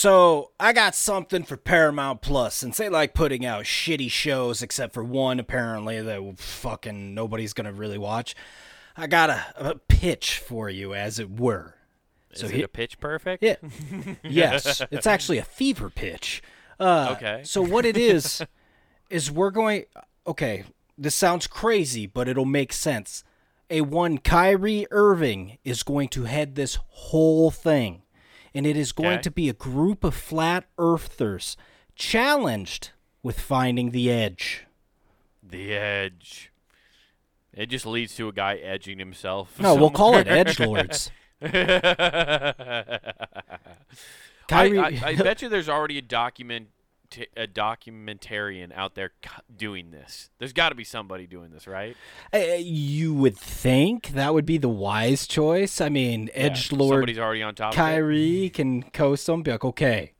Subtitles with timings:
[0.00, 4.94] So I got something for Paramount Plus since they like putting out shitty shows, except
[4.94, 8.34] for one apparently that fucking nobody's gonna really watch.
[8.96, 11.74] I got a, a pitch for you, as it were.
[12.30, 13.42] Is So it he- a pitch perfect?
[13.42, 13.56] Yeah.
[14.24, 16.42] yes, it's actually a fever pitch.
[16.78, 17.42] Uh, Okay.
[17.44, 18.40] So what it is
[19.10, 19.84] is we're going.
[20.26, 20.64] Okay,
[20.96, 23.22] this sounds crazy, but it'll make sense.
[23.68, 28.00] A one Kyrie Irving is going to head this whole thing,
[28.54, 29.22] and it is going Okay.
[29.22, 31.56] to be a group of flat earthers
[31.94, 32.90] challenged
[33.22, 34.66] with finding the edge.
[35.42, 36.52] The edge.
[37.52, 39.58] It just leads to a guy edging himself.
[39.60, 41.10] No, we'll call it edge lords.
[41.42, 42.52] I,
[44.50, 46.68] I, I bet you there's already a document
[47.36, 50.30] a documentarian out there c- doing this.
[50.38, 51.96] There's got to be somebody doing this, right?
[52.32, 55.80] Uh, you would think that would be the wise choice.
[55.80, 57.76] I mean, edge lord Somebody's already on top of.
[57.76, 59.42] Kyrie can coast them.
[59.42, 60.12] Be like, okay,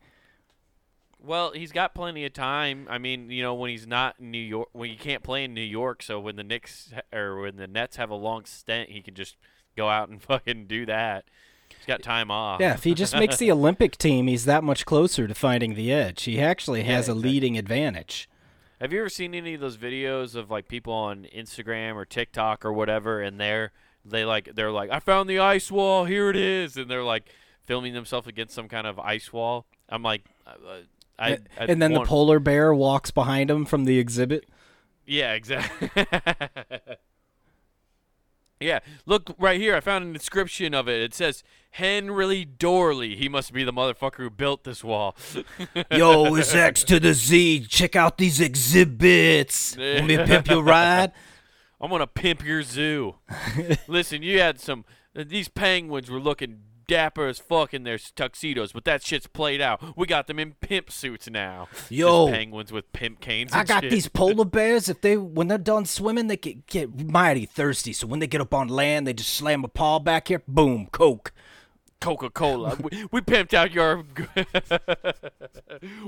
[1.22, 2.86] Well, he's got plenty of time.
[2.88, 5.52] I mean, you know, when he's not in New York, when you can't play in
[5.54, 9.02] New York, so when the Knicks or when the Nets have a long stint, he
[9.02, 9.36] can just
[9.76, 11.24] go out and fucking do that.
[11.76, 12.60] He's got time off.
[12.60, 12.74] yeah.
[12.74, 16.24] If he just makes the Olympic team, he's that much closer to finding the edge.
[16.24, 17.30] He actually has a exactly.
[17.30, 18.28] leading advantage.
[18.80, 22.64] Have you ever seen any of those videos of like people on Instagram or TikTok
[22.64, 23.72] or whatever, and they're
[24.04, 27.28] they like they're like, I found the ice wall, here it is, and they're like
[27.64, 29.66] filming themselves against some kind of ice wall.
[29.88, 30.52] I'm like, uh,
[31.18, 34.48] I, I and then the polar bear walks behind him from the exhibit.
[35.06, 35.90] Yeah, exactly.
[38.60, 39.74] yeah, look right here.
[39.74, 41.00] I found an inscription of it.
[41.00, 43.16] It says Henry Dorley.
[43.16, 45.16] He must be the motherfucker who built this wall.
[45.90, 47.66] Yo, it's X to the Z.
[47.68, 49.76] Check out these exhibits.
[49.76, 51.12] Let me pimp your ride?
[51.80, 53.16] I'm gonna pimp your zoo.
[53.88, 54.84] Listen, you had some.
[55.14, 59.96] These penguins were looking dapper as fuck in their tuxedos, but that shit's played out.
[59.96, 61.68] We got them in pimp suits now.
[61.72, 62.28] Just Yo.
[62.28, 63.52] penguins with pimp canes.
[63.52, 63.92] I got shit.
[63.92, 64.88] these polar bears.
[64.88, 67.92] If they when they're done swimming, they get get mighty thirsty.
[67.92, 70.42] So when they get up on land, they just slam a paw back here.
[70.48, 71.32] Boom, Coke.
[72.00, 72.76] Coca Cola.
[72.80, 73.96] we, we pimped out your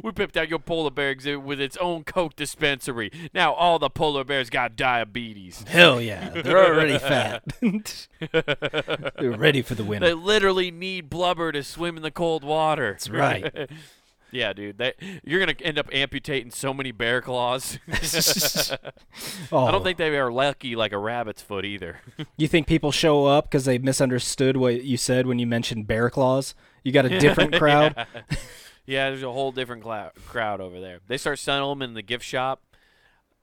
[0.02, 3.10] we pimped out your polar bear exhibit with its own Coke dispensary.
[3.34, 5.64] Now all the polar bears got diabetes.
[5.68, 7.44] Hell yeah, they're already fat.
[7.60, 10.08] they're ready for the winter.
[10.08, 12.92] They literally need blubber to swim in the cold water.
[12.92, 13.70] That's right.
[14.32, 14.78] yeah, dude.
[14.78, 17.78] That you're gonna end up amputating so many bear claws.
[19.52, 22.00] oh, I don't think they are lucky like a rabbit's foot either.
[22.36, 26.10] you think people show up because they misunderstood what you said when you mentioned bear
[26.10, 26.54] claws.
[26.82, 27.94] You got a different crowd.
[27.96, 28.36] yeah.
[28.84, 30.98] Yeah, there's a whole different clou- crowd over there.
[31.06, 32.62] They start selling them in the gift shop.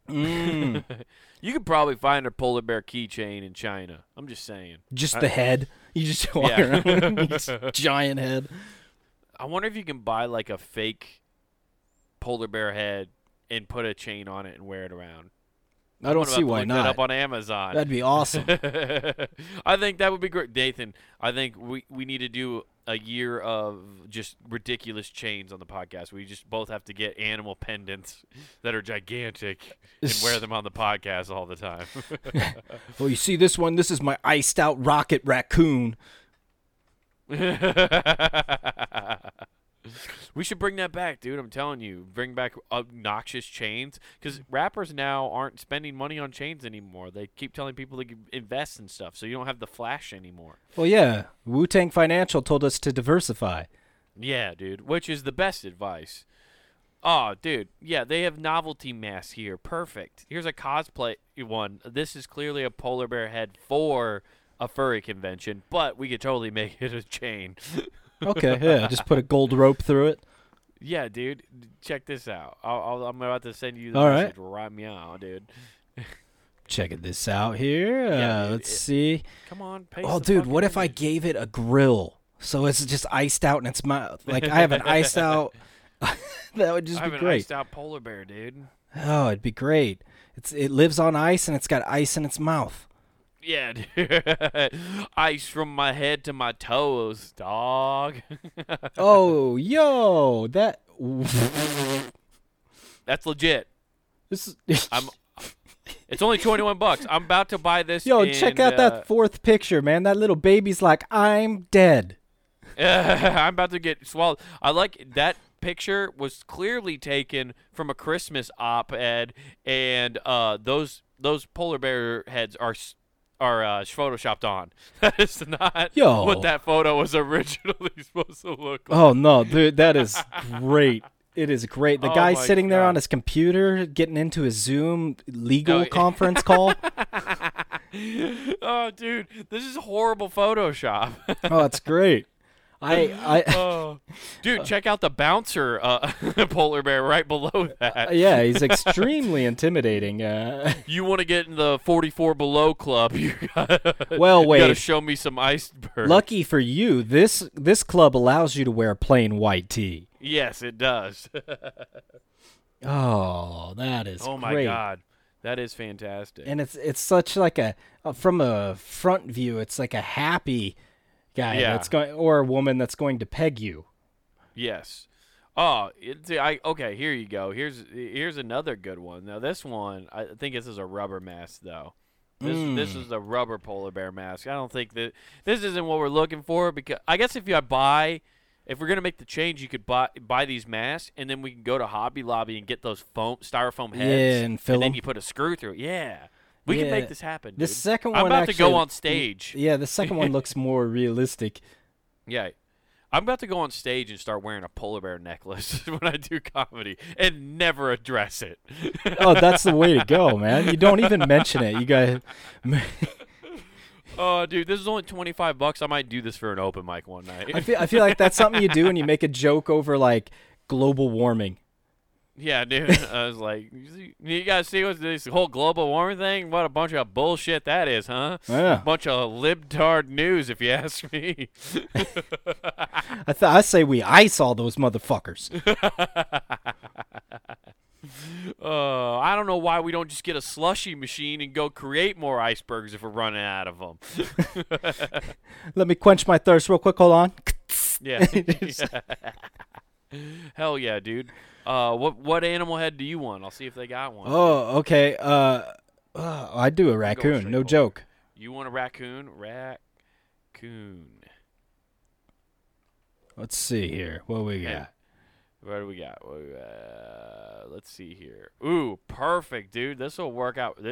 [0.10, 0.84] Mm,
[1.42, 4.04] You could probably find a polar bear keychain in China.
[4.18, 4.80] I'm just saying.
[4.94, 5.70] just the head.
[5.94, 6.82] You just walk Yeah.
[6.86, 8.50] around giant head.
[9.40, 11.22] I wonder if you can buy like a fake
[12.20, 13.10] polar bear head
[13.50, 15.30] and put a chain on it and wear it around.
[16.04, 16.88] I don't see why look That not.
[16.88, 17.74] up on Amazon.
[17.76, 18.46] That'd be awesome.
[19.66, 20.94] I think that would be great, Nathan.
[21.20, 25.66] I think we we need to do a year of just ridiculous chains on the
[25.66, 26.14] podcast.
[26.14, 28.24] We just both have to get animal pendants
[28.62, 31.86] that are gigantic and wear them on the podcast all the time.
[32.98, 33.76] Well, you see this one.
[33.76, 35.96] This is my iced out rocket raccoon.
[40.34, 41.38] we should bring that back, dude.
[41.38, 46.66] I'm telling you, bring back obnoxious chains because rappers now aren't spending money on chains
[46.66, 47.12] anymore.
[47.12, 50.59] They keep telling people to invest in stuff, so you don't have the flash anymore.
[50.75, 51.25] Well, yeah.
[51.45, 53.66] Wu Tang Financial told us to diversify.
[54.19, 56.25] Yeah, dude, which is the best advice.
[57.01, 59.57] Oh, dude, yeah, they have novelty masks here.
[59.57, 60.25] Perfect.
[60.29, 61.79] Here's a cosplay one.
[61.85, 64.23] This is clearly a polar bear head for
[64.59, 67.56] a furry convention, but we could totally make it a chain.
[68.22, 68.86] Okay, yeah.
[68.90, 70.20] Just put a gold rope through it.
[70.81, 71.44] yeah, dude,
[71.80, 72.58] check this out.
[72.62, 74.24] I'll, I'll, I'm about to send you the All right.
[74.24, 75.50] message right meow, dude.
[76.68, 78.08] Checking this out here.
[78.12, 79.24] Yeah, uh, dude, let's it- see.
[79.47, 82.17] Come on, Oh, dude, what if I gave it a grill?
[82.40, 84.22] So it's just iced out in its mouth.
[84.28, 85.56] Like I have an iced out.
[86.02, 88.67] that would just I have be an iced out polar bear, dude.
[88.97, 90.03] Oh, it'd be great.
[90.35, 92.85] It's it lives on ice and it's got ice in its mouth.
[93.49, 94.79] Yeah, dude.
[95.17, 98.22] Ice from my head to my toes, dog.
[98.97, 100.81] Oh, yo, that.
[103.05, 103.67] That's legit.
[104.29, 105.09] This is, I'm.
[106.07, 107.07] It's only twenty one bucks.
[107.09, 108.05] I'm about to buy this.
[108.05, 110.03] yo, and, check out uh, that fourth picture, man.
[110.03, 112.17] That little baby's like, I'm dead.
[112.78, 114.40] I'm about to get swallowed.
[114.61, 119.34] I like that picture was clearly taken from a Christmas op-ed,
[119.66, 122.75] and uh, those those polar bear heads are
[123.40, 124.72] or uh, photoshopped on.
[125.02, 126.24] That is not Yo.
[126.26, 128.97] what that photo was originally supposed to look like.
[129.00, 130.18] Oh no, dude, that is
[130.59, 131.03] great.
[131.36, 132.02] It is great.
[132.02, 136.41] The Oh guy sitting there on his computer getting into his Zoom legal Oh, conference
[136.41, 136.74] call.
[138.62, 141.14] oh, dude, this is horrible Photoshop.
[141.46, 142.26] Oh, it's great.
[142.81, 143.99] I I oh,
[144.41, 146.11] dude, check out the bouncer uh,
[146.49, 148.16] polar bear right below that.
[148.16, 150.22] yeah, he's extremely intimidating.
[150.22, 153.14] Uh, You want to get in the 44 below club?
[153.14, 156.09] You gotta, Well, you gotta show me some iceberg.
[156.09, 160.08] lucky for you, this this club allows you to wear plain white tee.
[160.22, 161.29] Yes, it does.
[162.85, 164.66] Oh, that is oh my great.
[164.66, 165.02] god,
[165.41, 166.46] that is fantastic.
[166.47, 167.75] And it's it's such like a
[168.05, 170.78] uh, from a front view, it's like a happy
[171.35, 171.73] guy Yeah.
[171.73, 173.85] that's going or a woman that's going to peg you.
[174.55, 175.08] Yes.
[175.58, 176.96] Oh, it's, I okay.
[176.96, 177.52] Here you go.
[177.52, 179.26] Here's here's another good one.
[179.26, 181.93] Now this one, I think this is a rubber mask though.
[182.40, 183.05] This this Mm.
[183.05, 184.47] is a rubber polar bear mask.
[184.47, 185.11] I don't think that
[185.43, 188.22] this isn't what we're looking for because I guess if you buy,
[188.66, 191.52] if we're gonna make the change, you could buy buy these masks and then we
[191.52, 194.40] can go to Hobby Lobby and get those foam styrofoam heads.
[194.40, 194.96] Yeah, and fill then 'em.
[194.96, 195.73] you put a screw through.
[195.73, 195.79] it.
[195.79, 196.28] Yeah,
[196.70, 197.56] we can make this happen.
[197.58, 197.76] The dude.
[197.76, 199.54] second I'm one about to go on stage.
[199.58, 201.60] Yeah, the second one looks more realistic.
[202.28, 202.50] Yeah.
[203.12, 206.18] I'm about to go on stage and start wearing a polar bear necklace when I
[206.18, 208.60] do comedy and never address it.
[209.20, 210.68] Oh, that's the way to go, man.
[210.68, 211.80] You don't even mention it.
[211.80, 212.22] You got
[214.18, 215.82] oh, dude, this is only 25 bucks.
[215.82, 217.50] I might do this for an open mic one night.
[217.54, 219.98] I feel I feel like that's something you do and you make a joke over
[219.98, 220.30] like
[220.68, 221.58] global warming.
[222.40, 222.90] Yeah, dude.
[223.12, 223.72] I was like,
[224.20, 226.50] you guys see what this whole global warming thing?
[226.50, 228.38] What a bunch of bullshit that is, huh?
[228.47, 228.82] Yeah.
[228.84, 231.50] Bunch of libtard news, if you ask me.
[231.96, 235.50] I th- I say we ice all those motherfuckers.
[238.62, 242.18] Uh, I don't know why we don't just get a slushy machine and go create
[242.18, 244.00] more icebergs if we're running out of them.
[245.76, 246.97] Let me quench my thirst real quick.
[246.97, 247.32] Hold on.
[248.02, 248.26] Yeah.
[250.56, 251.32] Hell yeah, dude.
[251.70, 253.44] Uh, what what animal head do you want?
[253.44, 254.26] I'll see if they got one.
[254.28, 255.16] Oh, okay.
[255.16, 255.62] Uh,
[256.16, 257.44] uh I do a raccoon.
[257.44, 257.68] No forward.
[257.68, 258.04] joke.
[258.36, 259.30] You want a raccoon?
[259.38, 261.06] Raccoon.
[263.38, 264.24] Let's see here.
[264.25, 264.92] What we got?
[265.62, 266.20] What do we got?
[266.25, 268.51] Uh, let's see here.
[268.65, 269.98] Ooh, perfect, dude.
[269.98, 270.79] This will work out.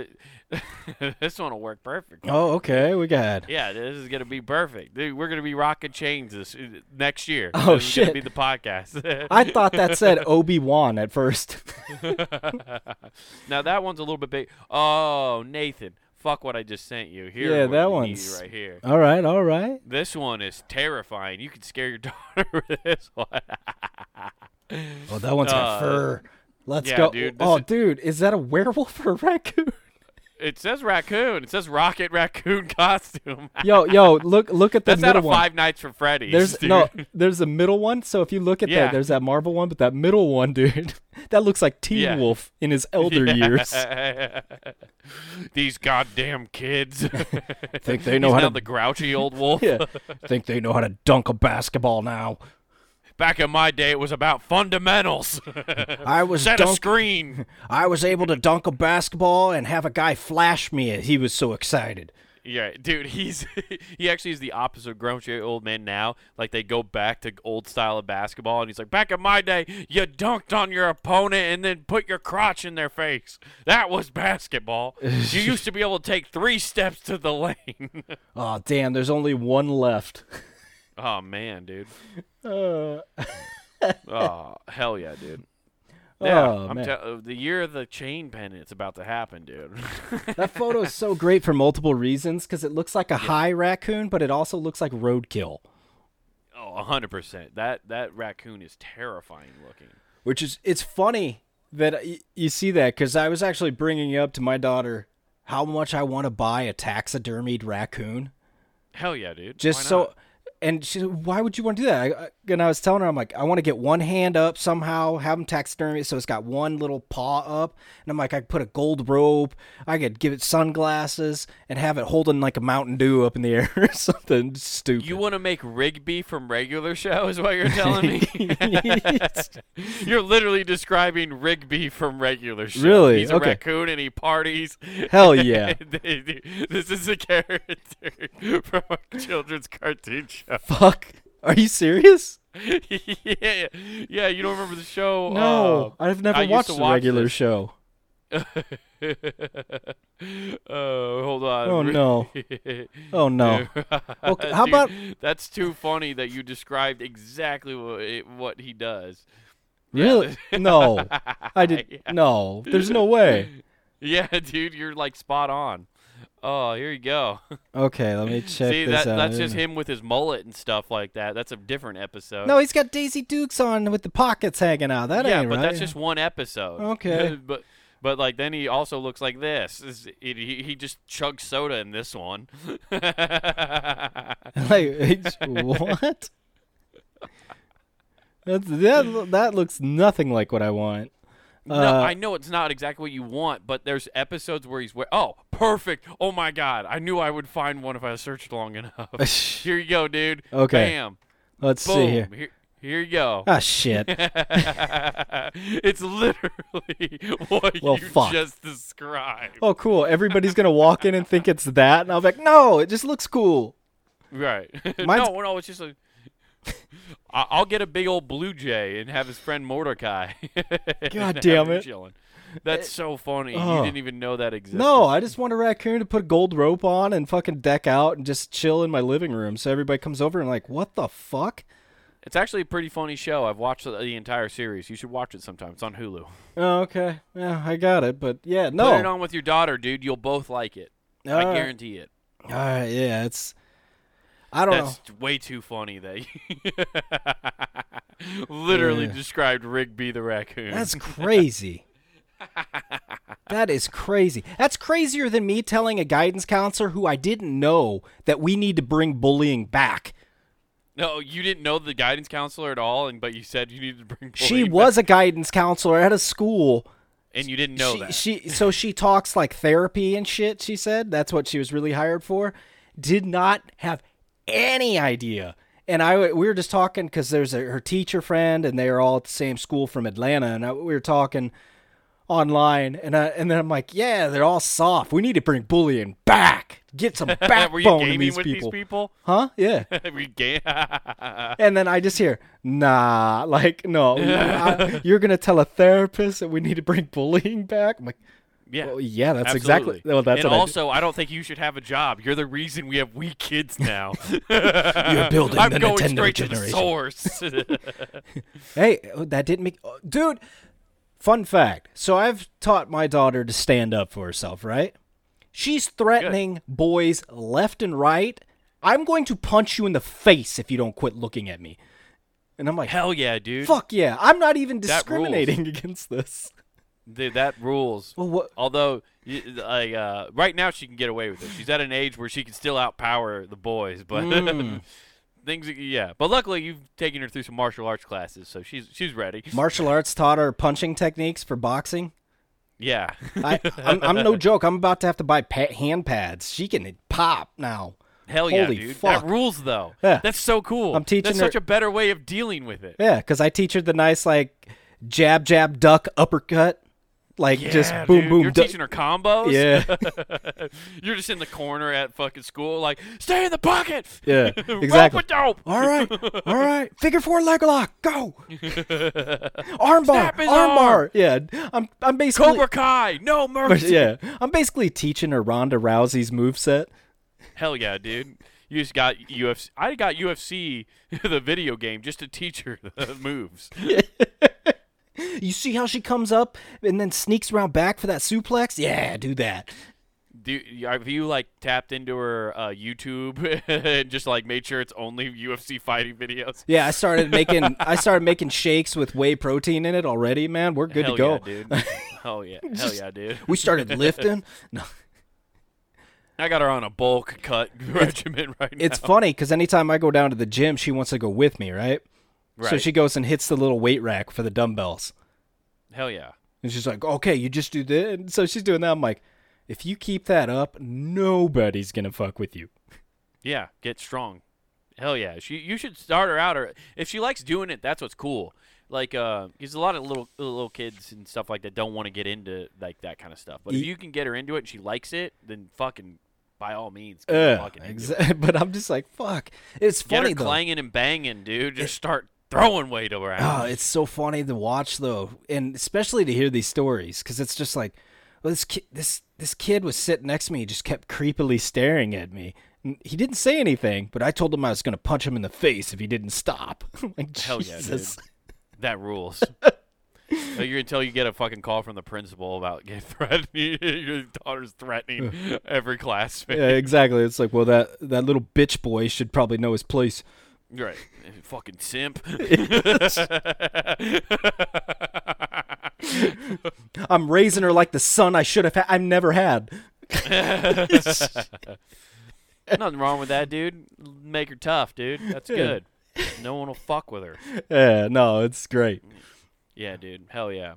[1.20, 2.26] This one will work perfect.
[2.30, 2.96] Oh, okay.
[2.96, 3.50] We got.
[3.50, 5.16] Yeah, this is gonna be perfect, dude.
[5.18, 7.52] We're gonna be rocking chains this uh, next year.
[7.54, 8.14] Oh, this shit.
[8.14, 9.28] be the podcast.
[9.32, 11.58] I thought that said Obi Wan at first.
[13.50, 14.50] now that one's a little bit big.
[14.70, 17.28] Oh, Nathan, fuck what I just sent you.
[17.28, 18.80] Here, Yeah, that one's- right here.
[18.84, 19.80] all right, all right.
[19.88, 21.40] This one is terrifying.
[21.42, 23.28] You could scare your daughter with this one.
[24.72, 26.22] Oh, that one's got Uh, fur.
[26.66, 27.12] Let's yeah, go.
[27.12, 29.72] dude, oh, is- dude, is that a werewolf or a raccoon?
[30.40, 31.44] it says raccoon.
[31.44, 33.50] It says rocket raccoon costume.
[33.64, 35.36] yo, yo, look, look at the That's out middle of one.
[35.36, 36.32] Five Nights for Freddy's.
[36.34, 36.70] There's dude.
[36.70, 38.04] no, there's a middle one.
[38.04, 38.82] So if you look at Yeah.
[38.86, 40.94] that, there's that Marvel one, but that middle one, dude,
[41.30, 42.18] that looks like Teen Yeah.
[42.18, 43.74] Wolf in his elder years.
[45.54, 47.08] These goddamn kids.
[47.82, 49.64] Think they know He's how to- the grouchy old wolf.
[49.64, 49.86] Yeah,
[50.28, 52.38] think they know how to dunk a basketball now.
[53.18, 55.42] Back in my day, it was about fundamentals.
[56.06, 57.48] I was Set a screen.
[57.70, 61.02] I was able to dunk a basketball and have a guy flash me.
[61.02, 62.12] He was so excited.
[62.44, 63.46] Yeah, dude, he's
[63.98, 66.16] he actually is the opposite of grumpy old man now.
[66.38, 69.42] Like they go back to old style of basketball, and he's like, back in my
[69.42, 73.38] day, you dunked on your opponent and then put your crotch in their face.
[73.66, 74.96] That was basketball.
[75.02, 78.04] you used to be able to take three steps to the lane.
[78.34, 78.94] Oh damn!
[78.94, 80.24] There's only one left.
[80.98, 81.88] Oh man, dude.
[82.44, 83.02] Uh,
[84.08, 85.44] Oh hell yeah, dude.
[86.20, 89.78] Yeah, Oh, I'm uh, the year of the chain pendant's about to happen, dude.
[90.36, 94.10] that photo is so great for multiple reasons because it looks like a high raccoon,
[94.10, 95.60] but it also looks like roadkill.
[96.58, 97.54] oh, hundred percent.
[97.54, 99.90] That that raccoon is terrifying looking.
[100.24, 104.34] Which is it's funny that y- you see that because I was actually bringing up
[104.34, 105.06] to my daughter
[105.44, 108.32] how much I want to buy a taxidermied raccoon.
[108.94, 109.60] Hell yeah, dude.
[109.60, 110.14] just so?
[110.62, 113.02] And she said, why would you want to do that I, and i was telling
[113.02, 116.18] her i'm like i want to get one hand up somehow have them taxidermy so
[116.18, 119.54] it's got one little paw up and i'm like i could put a gold robe
[119.86, 123.42] i could give it sunglasses and have it holding like a mountain dew up in
[123.42, 127.56] the air or something stupid You want to make Rigby from regular show, is what
[127.56, 128.22] you're telling me?
[130.06, 132.82] You're literally describing Rigby from regular show.
[132.82, 133.20] Really?
[133.20, 133.50] He's a Okay.
[133.52, 134.78] raccoon and he parties.
[135.12, 135.74] hell yeah
[136.70, 140.47] this is a character from a children's cartoon show.
[140.62, 141.08] fuck
[141.44, 143.68] are you serious yeah,
[144.10, 144.28] yeah.
[144.28, 145.32] You don't remember the show?
[145.34, 147.32] no uh, i've never I watched the watch regular this.
[147.32, 147.74] show
[148.32, 148.44] oh,
[150.70, 151.70] hold on.
[151.70, 152.30] Oh, no.
[153.14, 153.68] Oh no.
[154.24, 158.74] Okay, how Dude, about- That's too funny that you described exactly what it, what he
[158.74, 159.26] does.
[159.94, 160.36] Really?
[160.58, 161.06] No.
[161.56, 161.86] I did.
[161.90, 162.12] Yeah.
[162.12, 162.64] No.
[162.66, 163.64] There's no way.
[164.00, 165.88] Yeah, dude, you're like spot on.
[166.44, 167.40] Oh, here you go.
[167.76, 169.18] Okay, let me check See, this that out.
[169.18, 171.36] that's just him with his mullet and stuff like that.
[171.36, 172.48] That's a different episode.
[172.48, 175.10] No, he's got Daisy Dukes on with the pockets hanging out.
[175.10, 175.62] That yeah, ain't but right.
[175.62, 176.82] that's just one episode.
[176.82, 177.38] Okay.
[177.46, 177.64] but
[178.02, 179.80] but like then he also looks like this.
[179.82, 182.48] Is- he he just chugs soda in this one.
[184.70, 186.30] like what?
[188.46, 191.12] That's, that that looks nothing like what I want.
[191.66, 194.96] no, Uh, I know it's not exactly what you want, but there's episodes where he's
[194.96, 196.06] wear- oh perfect.
[196.20, 199.10] Oh my god, I knew I would find one if I searched long enough.
[199.28, 200.44] Here you go, dude.
[200.54, 200.92] Okay.
[200.92, 201.18] Bam.
[201.60, 201.96] Let's Boom.
[201.96, 202.30] see here.
[202.34, 202.50] Here,
[202.80, 203.44] here you go.
[203.48, 204.06] Ah, shit.
[204.10, 208.32] it's literally what Well, you fuck.
[208.32, 209.58] just described.
[209.62, 210.06] Oh, cool.
[210.06, 213.04] Everybody's gonna walk in and think it's that, and I'll be like, no, it just
[213.04, 213.76] looks cool.
[214.32, 214.70] Right.
[215.00, 215.96] Mine's- no, no, it's just a.
[217.32, 220.34] I'll get a big old blue jay and have his friend Mordecai.
[221.12, 221.84] God damn it.
[221.84, 222.14] chilling.
[222.64, 223.56] That's so funny.
[223.56, 223.78] Oh.
[223.78, 224.78] You didn't even know that existed.
[224.80, 227.88] No, I just want a raccoon to put a gold rope on and fucking deck
[227.88, 229.58] out and just chill in my living room.
[229.58, 231.64] So everybody comes over and like, what the fuck?
[232.24, 233.46] It's actually a pretty funny show.
[233.46, 234.90] I've watched the, the entire series.
[234.90, 235.72] You should watch it sometime.
[235.72, 236.28] It's on Hulu.
[236.58, 237.22] Oh, okay.
[237.34, 238.20] Yeah, I got it.
[238.20, 238.92] But yeah, no.
[238.92, 240.04] Put it on with your daughter, dude.
[240.04, 240.92] You'll both like it.
[241.26, 242.10] I guarantee it.
[242.44, 243.54] All right, yeah, it's.
[244.54, 246.26] I don't That's way too funny that you
[248.50, 249.12] literally Yeah.
[249.14, 250.72] described Rigby the raccoon.
[250.72, 251.86] That's crazy.
[253.50, 254.44] that is crazy.
[254.58, 258.76] That's crazier than me telling a guidance counselor who I didn't know that we need
[258.78, 260.14] to bring bullying back.
[260.96, 264.10] no, you didn't know the guidance counselor at all, and but you said you needed
[264.10, 264.32] to bring.
[264.34, 266.88] She bullying back, was a guidance counselor at a school.
[267.34, 268.14] and you didn't know she, that.
[268.14, 270.62] she so she talks like therapy and shit.
[270.62, 272.54] She said that's what she was really hired for.
[273.00, 274.02] Did not have
[274.48, 275.56] any idea.
[275.88, 279.00] And I we were just talking because there's a, her teacher friend and they are
[279.00, 281.52] all at the same school from Atlanta, and I, we were talking
[282.28, 285.12] online, and I, and then I'm like, yeah, they're all soft.
[285.14, 286.84] We need to bring bullying back.
[286.96, 288.72] Get some Were you backbone in gaming these with people.
[288.72, 289.12] these people?
[289.24, 289.50] Huh?
[289.58, 289.86] Yeah.
[290.12, 290.62] Were you ga-
[291.60, 296.40] And then I just hear, nah, like, no, I- you're going to tell a therapist
[296.42, 297.98] that we need to bring bullying back?
[298.00, 298.18] I'm like,
[298.70, 298.88] yeah.
[298.88, 299.60] well, yeah, that's Absolutely.
[300.00, 300.02] exactly.
[300.12, 302.20] Well, that's and also, I, don't think you should have a job.
[302.20, 304.12] You're the reason we have weak kids now.
[304.30, 306.74] You're building I'm the going Nintendo straight to the generation.
[306.78, 307.40] source.
[308.76, 309.78] Hey, oh, that didn't make.
[309.86, 310.40] oh, Dude,
[311.20, 311.90] fun fact.
[311.94, 314.96] So I've taught my daughter to stand up for herself, right?
[315.52, 318.40] She's threatening boys left and right.
[318.84, 321.78] I'm going to punch you in the face if you don't quit looking at me.
[322.60, 323.68] And I'm like, Hell yeah, dude.
[323.68, 324.18] fuck yeah.
[324.20, 326.52] I'm not even discriminating against this.
[327.12, 328.14] Dude, that rules.
[328.18, 328.52] Well, what?
[328.58, 331.50] Although, like, uh, right now she can get away with it.
[331.58, 334.82] She's at an age where she can still outpower the boys, but Mm.
[335.48, 336.12] things, yeah.
[336.20, 339.42] But luckily, you've taken her through some martial arts classes, so she's she's ready.
[339.54, 342.12] Martial arts taught her punching techniques for boxing.
[342.78, 343.10] Yeah.
[343.38, 344.62] I, I'm, I'm no joke.
[344.64, 346.54] I'm about to have to buy pa- hand pads.
[346.54, 347.96] She can pop now.
[348.28, 348.96] Hell yeah, Holy dude.
[348.98, 349.22] fuck.
[349.24, 349.94] That rules, though.
[350.04, 350.20] Yeah.
[350.22, 350.96] That's so cool.
[350.96, 352.98] I'm teaching That's her- such a better way of dealing with it.
[353.00, 354.68] Yeah, because I teach her the nice like
[355.08, 356.84] jab, jab, duck, uppercut,
[357.38, 358.30] like just boom, dude.
[358.30, 358.42] boom.
[358.42, 359.52] You're du- teaching her combos.
[359.52, 360.68] Yeah.
[361.04, 364.06] You're just in the corner at fucking school, like, stay in the pocket.
[364.26, 365.24] Yeah, exactly.
[365.28, 365.62] dope.
[365.66, 366.12] All right,
[366.46, 366.92] all right.
[367.00, 368.34] Figure four leg lock, go.
[369.80, 371.10] Arm bar, Snap his arm.
[371.14, 371.40] Yeah,
[371.74, 373.94] I'm I'm basically Cobra Kai, no mercy.
[373.94, 376.86] yeah, I'm basically teaching her Ronda Rousey's moveset.
[377.56, 378.38] Hell yeah, dude.
[378.70, 379.70] You just got UFC.
[379.78, 380.86] I got UFC,
[381.24, 383.70] the video game, just to teach her the moves.
[385.18, 388.78] You see how she comes up and then sneaks around back for that suplex?
[388.78, 389.70] Yeah, do that.
[390.40, 394.94] Do have you like tapped into her uh, YouTube and just like made sure it's
[394.96, 396.64] only UFC fighting videos?
[396.68, 400.76] Yeah, I started making I started making shakes with whey protein in it already, man.
[400.76, 401.32] We're good Hell to go.
[401.34, 401.72] yeah, dude.
[402.24, 403.38] Hell yeah, hell yeah, dude.
[403.48, 404.44] We started lifting.
[404.72, 404.84] No,
[406.38, 408.86] I got her on a bulk cut regimen right now.
[408.86, 411.60] it's funny because anytime I go down to the gym, she wants to go with
[411.60, 412.02] me, right?
[412.62, 415.14] So she goes and hits the little weight rack for the dumbbells,
[415.92, 416.32] Hell yeah.
[416.64, 418.92] and she's like, "Okay, you just do this." And so she's doing that.
[418.92, 419.22] I'm like,
[419.68, 422.70] "If you keep that up, nobody's gonna fuck with you."
[423.44, 424.42] Yeah, get strong.
[424.98, 425.38] Hell yeah.
[425.40, 428.54] She you should start her out or if she likes doing it, that's what's cool.
[428.90, 432.08] Like uh there's a lot of little little kids and stuff like that don't want
[432.08, 433.62] to get into like that kind of stuff.
[433.64, 436.18] But if you can get her into it and she likes it, then fucking
[436.58, 438.42] by all means get her Yeah, fucking into it.
[438.42, 440.44] But I'm just like, "Fuck." It's Get funny her though.
[440.46, 441.76] clanging and banging, dude.
[441.76, 443.42] Just start throwing weight around.
[443.42, 447.56] Oh, it's so funny to watch though, and especially to hear these stories because it's
[447.56, 447.94] just like
[448.44, 450.60] Well, this ki- this this kid was sitting next to me.
[450.60, 452.54] He just kept creepily staring at me.
[452.84, 455.42] And He didn't say anything, but I told him I was gonna punch him in
[455.42, 456.84] the face if he didn't stop.
[457.18, 458.02] like, Hell yeah, dude.
[458.80, 459.44] That rules.
[459.62, 463.78] Uh, You're until you get a fucking call from the principal about getting threatening.
[463.82, 465.32] Your daughter's threatening
[465.66, 466.58] every classmate.
[466.58, 467.24] Yeah, exactly.
[467.24, 470.24] It's like, well, that that little bitch boy should probably know his place.
[470.70, 470.98] Right.
[471.44, 472.20] Fucking simp.
[477.10, 478.86] I'm raising her like the son I should have had.
[478.90, 479.72] I've never had.
[482.78, 483.86] Nothing wrong with that, dude.
[484.24, 485.22] Make her tough, dude.
[485.30, 485.86] That's good.
[486.42, 487.38] No one will fuck with her.
[487.70, 489.04] Yeah, no, it's great.
[489.76, 490.26] Yeah, dude.
[490.30, 490.74] Hell yeah.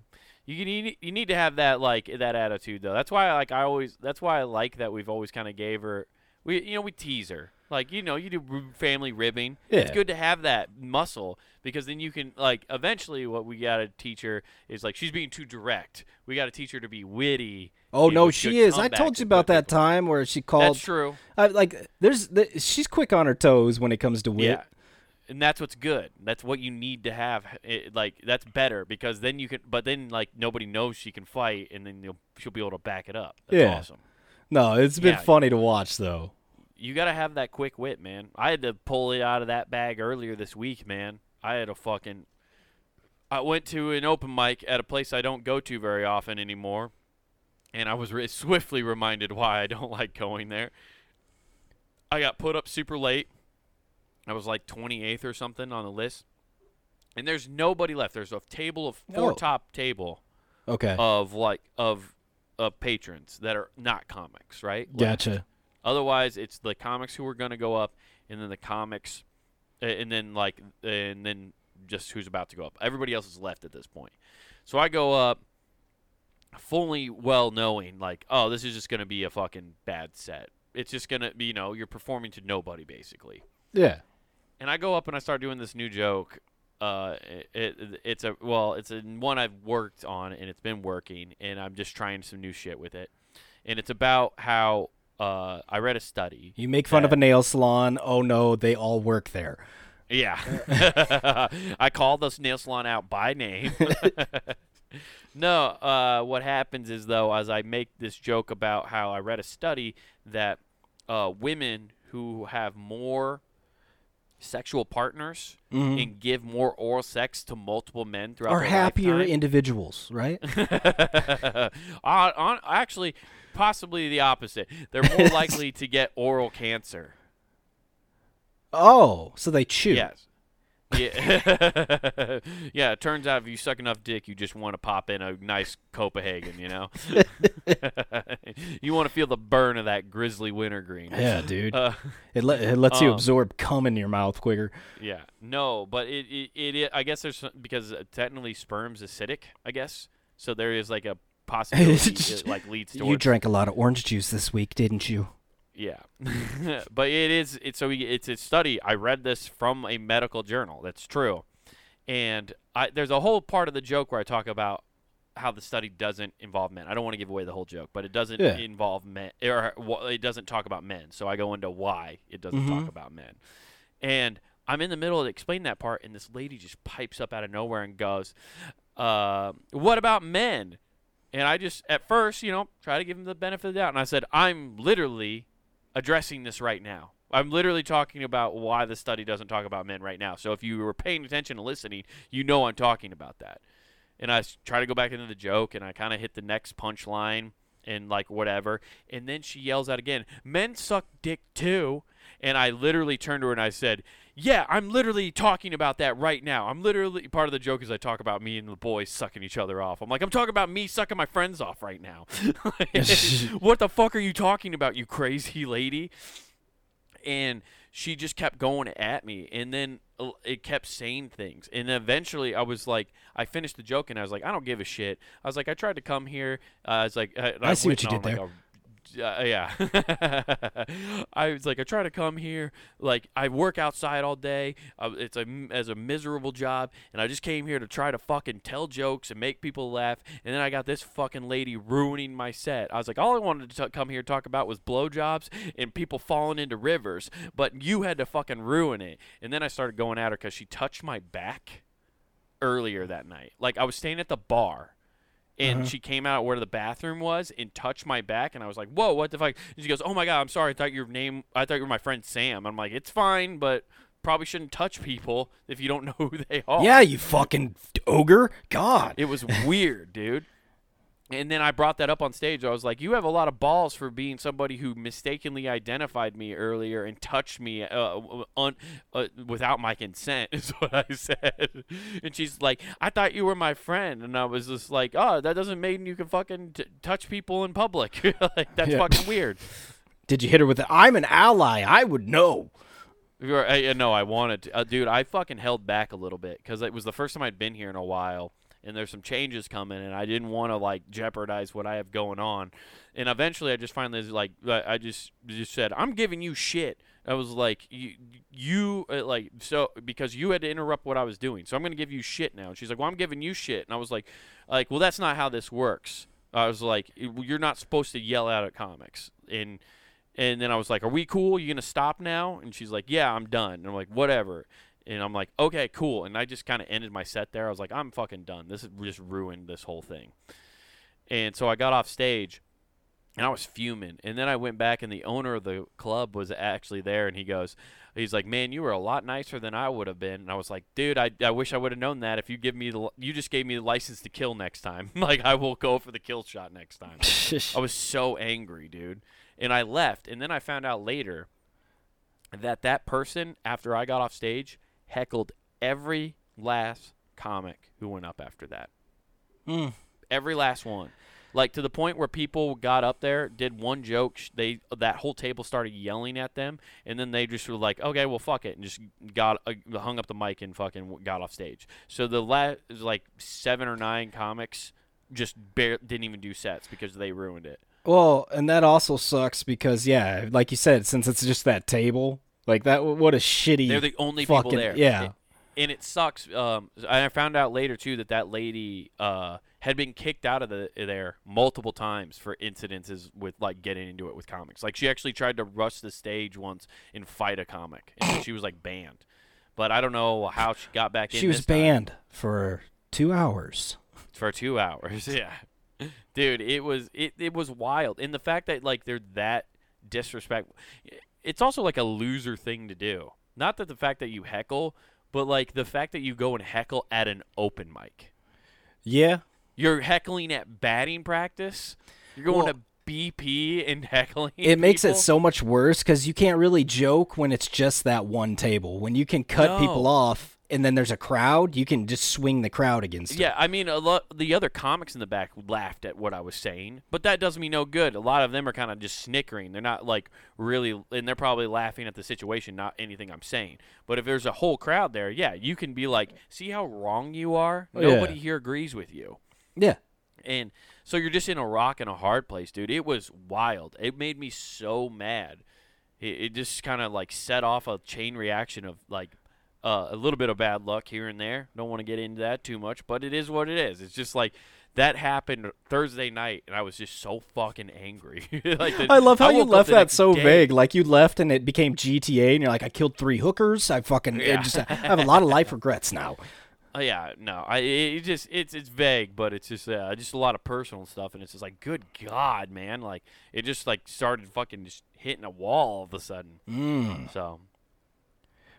[0.47, 2.92] You you need, you need to have that like that attitude though.
[2.92, 5.82] That's why like I always that's why I like that we've always kind of gave
[5.82, 6.06] her
[6.44, 7.52] we you know we tease her.
[7.70, 8.42] Like you know you do
[8.74, 9.56] family ribbing.
[9.70, 9.80] Yeah.
[9.80, 13.76] It's good to have that muscle because then you can like eventually what we got
[13.76, 16.04] to teach her is like she's being too direct.
[16.26, 17.72] We got to teach her to be witty.
[17.92, 18.76] Oh no, she is.
[18.76, 19.78] I told you about that people.
[19.78, 20.74] time where she called.
[20.76, 21.16] That's true.
[21.36, 24.44] I, like, there's the, she's quick on her toes when it comes to wit.
[24.44, 24.62] Yeah.
[25.28, 26.10] And that's what's good.
[26.22, 27.44] That's what you need to have.
[27.62, 29.60] It, like that's better because then you can.
[29.68, 32.78] But then like nobody knows she can fight, and then you'll, she'll be able to
[32.78, 33.36] back it up.
[33.48, 33.78] That's Yeah.
[33.78, 33.98] awesome.
[34.50, 35.20] No, it's been Yeah.
[35.20, 36.32] funny to watch though.
[36.80, 38.28] You got to have that quick wit, man.
[38.34, 41.18] I had to pull it out of that bag earlier this week, man.
[41.42, 42.25] I had a fucking.
[43.30, 46.38] I went to an open mic at a place I don't go to very often
[46.38, 46.90] anymore,
[47.75, 50.70] and I was re- swiftly reminded why I don't like going there.
[52.10, 53.28] I got put up super late.
[54.26, 56.25] I was like 28th or something on the list,
[57.14, 58.14] and there's nobody left.
[58.14, 60.22] There's a table of four top table
[60.66, 62.14] Okay, of like of
[62.58, 64.88] of patrons that are not comics, right?
[64.92, 65.44] Like, gotcha.
[65.84, 67.94] Otherwise, it's the comics who are going to go up,
[68.28, 69.25] and then the comics,
[69.80, 71.52] and then like, and then
[71.87, 72.76] just who's about to go up.
[72.80, 74.12] Everybody else is left at this point.
[74.64, 75.42] So I go up,
[76.58, 80.50] fully well knowing like, oh, this is just going to be a fucking bad set.
[80.75, 83.42] It's just going to be, you know, you're performing to nobody basically.
[83.72, 84.00] Yeah.
[84.60, 86.38] And I go up and I start doing this new joke.
[86.80, 90.81] Uh, it, it, it's a well, it's a one I've worked on and it's been
[90.83, 93.11] working, and I'm just trying some new shit with it.
[93.66, 96.54] And it's about how uh, I read a study.
[96.56, 97.98] You make fun of a nail salon.
[98.02, 99.59] Oh no, they all work there.
[100.09, 100.40] Yeah,
[101.78, 103.72] I call this nail salon out by name.
[105.35, 109.38] no, uh, what happens is though, as I make this joke about how I read
[109.38, 109.94] a study
[110.26, 110.59] that
[111.09, 113.42] uh, women who have more
[114.40, 116.03] sexual partners Mhm.
[116.03, 120.38] and give more oral sex to multiple men throughout Are happier lifetime- individuals, right?
[122.03, 123.14] on, on, actually,
[123.55, 124.68] possibly the opposite.
[124.90, 127.14] They're more likely to get oral cancer.
[128.72, 129.92] oh, so they chew.
[129.94, 130.26] Yes.
[130.96, 132.40] Yeah.
[132.72, 135.22] yeah, it turns out if you suck enough dick, you just want to pop in
[135.22, 136.90] a nice Copenhagen, you know?
[138.83, 141.11] you want to feel the burn of that grizzly wintergreen.
[141.12, 141.74] Yeah, dude.
[141.74, 141.92] Uh,
[142.35, 144.70] it, le- it lets you um, absorb cum in your mouth quicker.
[145.00, 145.22] yeah.
[145.40, 149.70] No, but it, it, it, it I guess there's because uh, technically sperm's acidic, I
[149.70, 150.09] guess.
[150.37, 153.05] So there is like a possibility it like leads to.
[153.05, 155.29] You drank a lot of orange juice this week, didn't you?
[155.81, 156.01] Yeah,
[156.93, 157.59] but it is.
[157.62, 158.81] It's so we- it's a study.
[158.83, 160.83] I read this from a medical journal.
[160.83, 161.45] That's true,
[162.07, 164.85] and I, there's a whole part of the joke where I talk about
[165.37, 166.87] how the study doesn't involve men.
[166.87, 168.57] I don't want to give away the whole joke, but it doesn't Yeah.
[168.59, 169.73] involve men, or
[170.11, 171.12] it doesn't talk about men.
[171.12, 172.88] So I go into why it doesn't talk Mhm.
[172.88, 173.37] about men,
[174.03, 174.38] and
[174.69, 177.43] I'm in the middle of explaining that part, and this lady just pipes up out
[177.43, 178.35] of nowhere and goes,
[178.99, 180.77] uh, "What about men?"
[181.33, 183.81] And I just, at first, you know, try to give him the benefit of the
[183.81, 183.90] doubt.
[183.90, 185.47] And I said, I'm literally
[185.94, 187.12] addressing this right now.
[187.33, 190.35] I'm literally talking about why the study doesn't talk about men right now.
[190.35, 193.61] So if you were paying attention and listening, you know I'm talking about that.
[194.18, 196.42] And I try to go back into the joke, and I kind of hit the
[196.42, 197.53] next punchline
[197.85, 198.81] and like whatever.
[199.09, 202.03] And then she yells out again, "Men suck dick too."
[202.40, 204.03] And I literally turned to her and I said,
[204.40, 206.68] "Yeah, I'm literally talking about that right now.
[206.68, 209.42] I'm literally part of the joke is I talk about me and the boys sucking
[209.42, 210.00] each other off.
[210.00, 212.26] I'm like, I'm talking about me sucking my friends off right now.
[213.59, 216.11] what the fuck are you talking about, you crazy lady?"
[217.26, 221.90] and she just kept going at me and then uh, it kept saying things and
[221.90, 224.81] eventually i was like i finished the joke and i was like i don't give
[224.81, 227.53] a shit i was like i tried to come here uh, i was like uh,
[227.57, 228.48] and I see what you did like, a-
[229.18, 229.70] uh, yeah.
[231.32, 235.10] I was like i try to come here like i work outside all day uh,
[235.16, 238.60] it's a as a miserable job and i just came here to try to fucking
[238.60, 242.50] tell jokes and make people laugh and then i got this fucking lady ruining my
[242.50, 242.92] set.
[242.92, 245.94] I was like all i wanted to t- come here talk about was blowjobs and
[245.94, 249.18] people falling into rivers but you had to fucking ruin it.
[249.42, 251.82] And then i started going at her because she touched my back
[252.62, 253.52] earlier that night.
[253.58, 254.94] Like i was staying at the bar
[255.61, 255.88] And mm-hmm.
[255.88, 258.88] she came out where the bathroom was and touched my back, and I was like,
[258.88, 260.70] "Whoa, what the fuck?" And she goes, "Oh my god, I'm sorry.
[260.70, 261.44] I thought your name.
[261.55, 263.85] I thought you were my friend Sam." I'm like, "It's fine, but
[264.23, 267.75] probably shouldn't touch people if you don't know who they are." Yeah, you fucking
[268.07, 268.51] ogre.
[268.70, 269.14] God.
[269.16, 270.46] It was weird, dude.
[271.33, 272.64] And then I brought that up on stage.
[272.64, 276.37] I was like, "You have a lot of balls for being somebody who mistakenly identified
[276.37, 278.21] me earlier and touched me uh,
[278.57, 278.75] un-
[279.12, 281.85] uh, without my consent." Is what I said.
[282.25, 285.40] And she's like, "I thought you were my friend," and I was just like, "Oh,
[285.40, 288.25] that doesn't mean you can fucking t- touch people in public.
[288.57, 288.99] like that's Yeah.
[288.99, 289.59] fucking weird."
[290.27, 290.87] Did you hit her with it?
[290.90, 291.83] I'm an ally.
[291.87, 292.71] I would know.
[293.43, 294.77] I, I- no, I wanted to.
[294.77, 297.43] Uh, dude, I fucking held back a little bit because it was the first time
[297.43, 300.71] I'd been here in a while, and there's some changes coming, and I didn't want
[300.71, 302.71] to like jeopardize what I have going on.
[303.14, 307.01] And eventually, I just finally like, I I just just said, I'm giving you shit.
[307.27, 308.14] I was like, you,
[308.51, 311.83] you uh, like so because you had to interrupt what I was doing, so I'm
[311.83, 312.69] gonna give you shit now.
[312.69, 314.27] And she's like, well, I'm giving you shit, and I was like,
[314.69, 316.27] like, well, that's not how this works.
[316.53, 319.79] I was like, you're not supposed to yell out at comics, and
[320.37, 321.59] and then I was like, "Are we cool?
[321.59, 324.66] You gonna stop now?" And she's like, "Yeah, I'm done." And I'm like, "Whatever."
[325.06, 327.66] And I'm like, "Okay, cool." And I just kind of ended my set there.
[327.66, 328.68] I was like, "I'm fucking done.
[328.68, 330.32] This just ruined this whole thing."
[331.30, 332.60] And so I got off stage,
[333.36, 334.18] and I was fuming.
[334.24, 337.36] And then I went back, and the owner of the club was actually there, and
[337.36, 337.76] he goes,
[338.14, 340.56] "He's like, man, you were a lot nicer than I would have been." And I
[340.56, 342.38] was like, "Dude, I, I wish I would have known that.
[342.38, 345.10] If you give me the, you just gave me the license to kill next time.
[345.16, 347.18] like, I will go for the kill shot next time."
[347.76, 349.22] I was so angry, dude.
[349.56, 351.48] And I left, and then I found out later
[352.58, 354.78] that that person, after I got off stage,
[355.11, 358.90] heckled every last comic who went up after that.
[359.66, 359.92] Mm.
[360.31, 361.11] Every last one.
[361.53, 365.35] Like to the point where people got up there, did one joke, they that whole
[365.35, 368.77] table started yelling at them, and then they just were like, "Okay, well, fuck it,"
[368.77, 369.01] and just
[369.35, 371.88] got uh, hung up the mic and fucking got off stage.
[372.07, 374.92] So the last like seven or nine comics
[375.33, 377.81] just bare didn't even do sets because they ruined it.
[378.05, 382.40] Well, and that also sucks because yeah, like you said, since it's just that table,
[382.70, 383.04] like that.
[383.04, 383.88] What a shitty.
[383.88, 384.96] They're the only people there.
[384.96, 385.24] yeah.
[385.24, 385.33] It-
[385.76, 386.52] and it sucks.
[386.52, 390.68] Um, I found out later too that that lady uh, had been kicked out of
[390.68, 394.83] the there multiple times for incidences with like getting into it with comics.
[394.83, 398.52] Like she actually tried to rush the stage once and fight a comic, and she
[398.52, 399.24] was like banned.
[399.76, 401.40] But I don't know how she got back in.
[401.40, 401.78] she was this time.
[401.78, 403.96] banned for two hours.
[404.33, 405.28] for two hours.
[405.33, 405.52] Yeah,
[406.35, 409.66] dude, it was it, it was wild, and the fact that like they're that
[410.06, 410.74] disrespectful,
[411.44, 413.33] it's also like a loser thing to do.
[413.57, 414.94] Not that the fact that you heckle,
[415.33, 418.33] but like the fact that you go and heckle at an open mic.
[419.03, 419.38] Yeah.
[419.76, 421.96] You're heckling at batting practice.
[422.37, 424.53] You're going Well- to BP and heckling.
[424.57, 428.26] It makes it so much worse because you can't really joke when it's just that
[428.26, 429.00] one table.
[429.00, 432.62] When you can cut people off and then there's a crowd, you can just swing
[432.62, 433.38] the crowd against it.
[433.38, 436.40] Yeah, I mean, a lot the other comics in the back laughed at what I
[436.40, 438.14] was saying, but that does me no good.
[438.14, 439.72] A lot of them are kind of just snickering.
[439.72, 443.78] They're not like really, and they're probably laughing at the situation, not anything I'm saying.
[444.06, 447.35] But if there's a whole crowd there, yeah, you can be like, "See how wrong
[447.35, 447.88] you are?
[447.94, 448.14] Oh, yeah.
[448.14, 449.38] Nobody here agrees with you."
[449.76, 449.96] Yeah.
[450.44, 450.70] And
[451.04, 452.90] so you're just in a rock and a hard place, dude.
[452.90, 453.96] It was wild.
[454.00, 455.64] It made me so mad.
[456.18, 459.30] It, it just kind of like set off a chain reaction of like
[459.83, 461.69] uh, a little bit of bad luck here and there.
[461.77, 464.01] Don't want to get into that too much, but it is what it is.
[464.01, 464.53] It's just like
[464.97, 468.43] that happened Thursday night, and I was just so fucking angry.
[468.64, 470.73] like the- I love how you left that so day- vague.
[470.73, 473.90] Like you left and it became GTA, and you're like, I killed three hookers.
[473.90, 474.62] I fucking Yeah.
[474.62, 476.37] just I have a lot of life regrets now.
[476.93, 480.38] Oh yeah, no, I it just it's it's vague, but it's just uh, just a
[480.38, 484.09] lot of personal stuff, and it's just like, good God, man, like it just like
[484.09, 486.59] started fucking just hitting a wall all of a sudden.
[486.69, 487.33] Mm.
[487.33, 487.61] So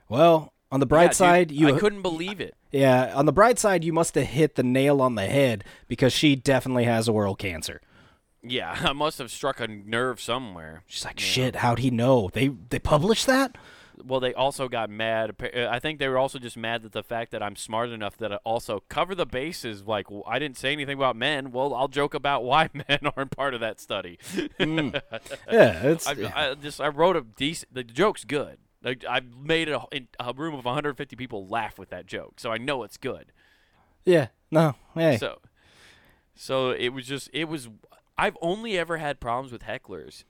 [0.10, 2.56] Well, on the bright yeah, dude, side, you I couldn't believe it.
[2.72, 6.14] yeah, on the bright side, you must have hit the nail on the head because
[6.14, 7.82] she definitely has oral cancer.
[8.44, 10.84] Yeah, I must have struck a nerve somewhere.
[10.88, 11.26] She's like, Yeah.
[11.26, 11.56] shit.
[11.58, 12.30] How'd he know?
[12.34, 13.58] They they published that?
[14.04, 15.36] Well, they also got mad.
[15.40, 18.18] uh, I think they were also just mad at the fact that I'm smart enough
[18.18, 19.84] that I also cover the bases.
[19.84, 21.52] Like I didn't say anything about men.
[21.52, 24.18] Well, I'll joke about why men aren't part of that study.
[24.34, 25.00] Mm.
[25.52, 27.76] Yeah, it's I, I just I wrote a decent.
[27.76, 28.58] The joke's good.
[28.84, 32.52] Like I made a, in a room of 150 people laugh with that joke, so
[32.52, 33.32] I know it's good.
[34.06, 34.28] yeah.
[34.54, 35.40] No, hey, So,
[36.36, 37.70] so it was just it was.
[38.18, 40.26] I've only ever had problems with hecklers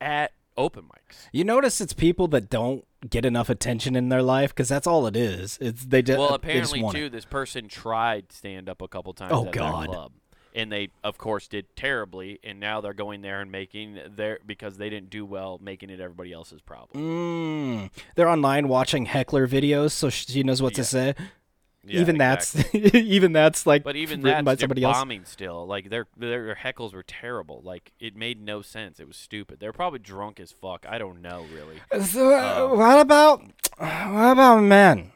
[0.00, 1.26] at open mics.
[1.32, 5.06] you notice it's people that don't get enough attention in their life because that's all
[5.06, 5.58] it is.
[5.60, 6.18] It's they did.
[6.18, 7.12] Well, just apparently too, it.
[7.12, 10.12] this person tried stand up a couple times Oh, God.
[10.54, 12.38] And they of course did terribly.
[12.44, 16.00] And now they're going there and making their because they didn't do well, making it
[16.00, 17.02] everybody else's problem.
[17.02, 17.90] Mm.
[18.14, 21.14] They're online watching heckler videos, so she knows what to say.
[21.86, 24.96] Yeah, even that's even that's like But even written that, by somebody else.
[24.96, 25.66] bombing still.
[25.66, 27.60] Like their their heckles were terrible.
[27.62, 29.00] Like it made no sense.
[29.00, 29.60] It was stupid.
[29.60, 30.86] They're probably drunk as fuck.
[30.88, 31.80] I don't know really.
[32.06, 33.42] So, uh, Um, what about
[33.76, 35.12] what about men?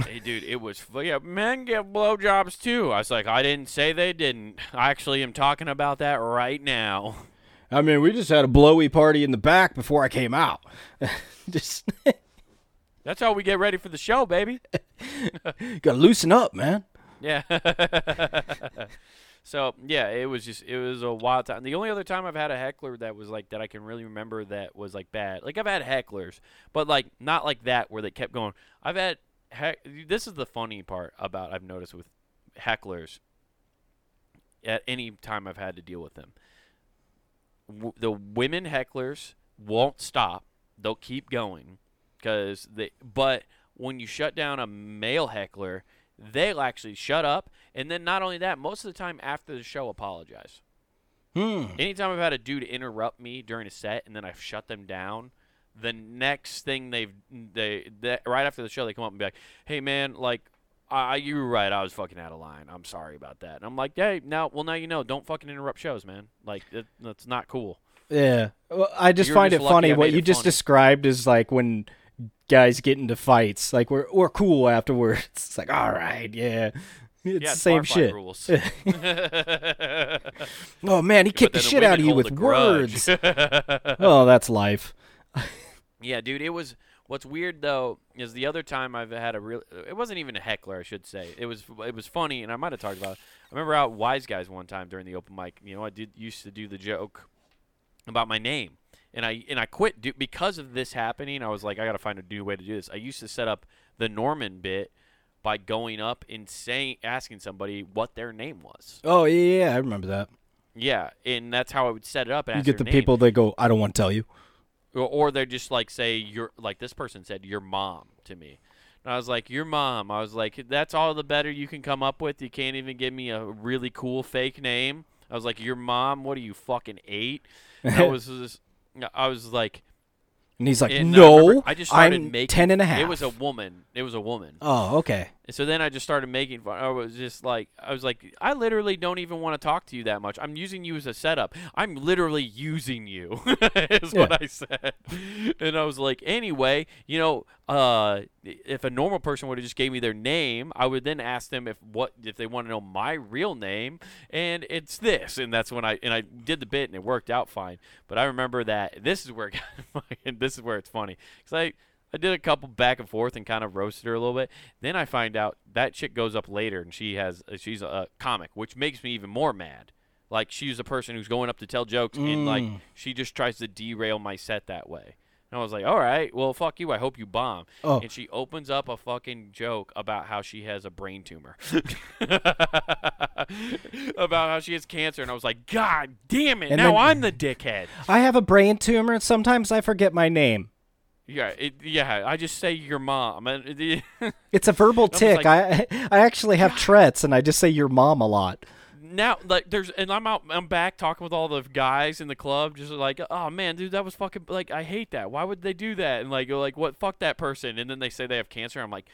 [0.00, 1.18] Hey, dude, it was yeah.
[1.22, 2.92] Men get blowjobs too.
[2.92, 4.56] I was like, I didn't say they didn't.
[4.72, 7.16] I actually am talking about that right now.
[7.70, 10.64] I mean, we just had a blowy party in the back before I came out.
[11.50, 11.90] just
[13.04, 14.60] That's how we get ready for the show, baby.
[15.82, 16.84] gotta loosen up, man.
[17.20, 17.42] Yeah.
[19.42, 21.62] so yeah, it was just it was a wild time.
[21.62, 24.04] The only other time I've had a heckler that was like that I can really
[24.04, 25.42] remember that was like bad.
[25.42, 26.40] Like I've had hecklers,
[26.72, 28.52] but like not like that where they kept going.
[28.82, 29.18] I've had
[29.56, 29.78] heck.
[30.08, 32.06] This is the funny part about I've noticed with
[32.58, 33.18] hecklers.
[34.64, 36.32] At any time I've had to deal with them,
[37.68, 40.44] w- the women hecklers won't stop.
[40.78, 41.78] They'll keep going
[42.18, 42.90] because they.
[43.02, 45.84] But when you shut down a male heckler,
[46.18, 49.62] they'll actually shut up, and then not only that, most of the time after the
[49.62, 50.62] show, apologize.
[51.36, 51.66] Hmm.
[51.78, 54.86] Anytime I've had a dude interrupt me during a set and then I've shut them
[54.86, 55.32] down,
[55.80, 59.24] the next thing they've they, they right after the show they come up and be
[59.24, 60.42] like, "Hey man, like
[60.90, 62.66] I you were right, I was fucking out of line.
[62.68, 65.48] I'm sorry about that." And I'm like, "Hey, now well now you know, don't fucking
[65.48, 66.28] interrupt shows, man.
[66.44, 68.50] Like it, that's not cool." Yeah.
[68.70, 70.48] Well, I just You're find just it funny what you just funny.
[70.48, 71.86] described is like when
[72.48, 73.72] guys get into fights.
[73.72, 75.26] Like we're we're cool afterwards.
[75.32, 76.70] It's like all right, yeah.
[77.24, 78.14] It's yeah, the same shit.
[78.14, 78.48] rules.
[80.88, 83.08] Oh man, he kicked the shit out of you with words.
[83.08, 84.94] oh, that's life.
[86.00, 86.76] Yeah, dude, it was.
[87.06, 89.62] What's weird though is the other time I've had a real.
[89.88, 91.34] It wasn't even a heckler, I should say.
[91.38, 91.64] It was.
[91.86, 93.12] It was funny, and I might have talked about.
[93.12, 93.18] it.
[93.50, 95.60] I remember out Wise Guys one time during the open mic.
[95.64, 97.28] You know, I did used to do the joke
[98.06, 98.72] about my name,
[99.14, 101.42] and I and I quit do, because of this happening.
[101.42, 102.90] I was like, I got to find a new way to do this.
[102.92, 103.64] I used to set up
[103.98, 104.90] the Norman bit
[105.42, 109.00] by going up and saying, asking somebody what their name was.
[109.04, 110.28] Oh yeah, yeah, I remember that.
[110.74, 112.48] Yeah, and that's how I would set it up.
[112.48, 112.92] And You get the name.
[112.92, 114.24] people that go, I don't want to tell you.
[114.96, 118.58] Or, or they're just like say your like this person said your mom to me.
[119.04, 120.10] And i was like your mom.
[120.10, 122.42] I was like that's all the better you can come up with.
[122.42, 125.04] You can't even give me a really cool fake name.
[125.30, 126.24] I was like your mom?
[126.24, 127.42] What are you fucking eight?
[127.84, 128.60] I was just
[129.12, 129.82] i was like
[130.58, 132.98] And he's like, and I no, I just started I'm making ten and a half.
[132.98, 135.28] it was a woman it was a woman oh, okay.
[135.46, 136.78] and so then I just started making fun.
[136.78, 139.96] I was just like, I was like, I literally don't even want to talk to
[139.96, 140.38] you that much.
[140.40, 141.54] I'm using you as a setup.
[141.74, 143.40] I'm literally using you,
[143.74, 144.92] is what I said.
[145.60, 149.74] And I was like, anyway, you know, uh, if a normal person would have just
[149.76, 152.70] gave me their name, I would then ask them if what if they want to
[152.70, 153.98] know my real name,
[154.30, 157.28] and it's this, and that's when I and I did the bit and it worked
[157.30, 157.78] out fine.
[158.06, 159.54] But I remember that this is where it
[159.94, 161.72] got fucking, this is where it's funny because I.
[162.14, 164.48] I did a couple back and forth and kind of roasted her a little bit.
[164.80, 168.06] Then I find out that chick goes up later and she has uh, she's a
[168.20, 169.90] comic, which makes me even more mad.
[170.30, 172.80] Like she's a person who's going up to tell jokes and like Mm.
[172.94, 175.16] she just tries to derail my set that way.
[175.52, 176.90] And I was like, "All right, well, fuck you.
[176.90, 178.00] I hope you bomb." Oh.
[178.00, 181.56] And she opens up a fucking joke about how she has a brain tumor,
[184.16, 186.70] about how she has cancer, and I was like, "God damn it!
[186.72, 190.12] And now then- I'm the dickhead." I have a brain tumor, and sometimes I forget
[190.12, 190.70] my name.
[191.28, 192.22] Yeah, it, yeah.
[192.24, 193.46] I just say your mom.
[193.48, 194.02] And
[194.52, 195.44] It's a verbal tick.
[195.44, 198.64] like- I I actually have Tourette's, and I just say your mom a lot.
[199.12, 202.36] Now like there's and I'm out I'm back talking with all the guys in the
[202.36, 205.30] club just like oh man dude that was fucking like I hate that.
[205.30, 206.20] Why would they do that?
[206.20, 207.78] And like like what fuck that person.
[207.78, 208.80] And then they say they have cancer.
[208.80, 209.06] I'm like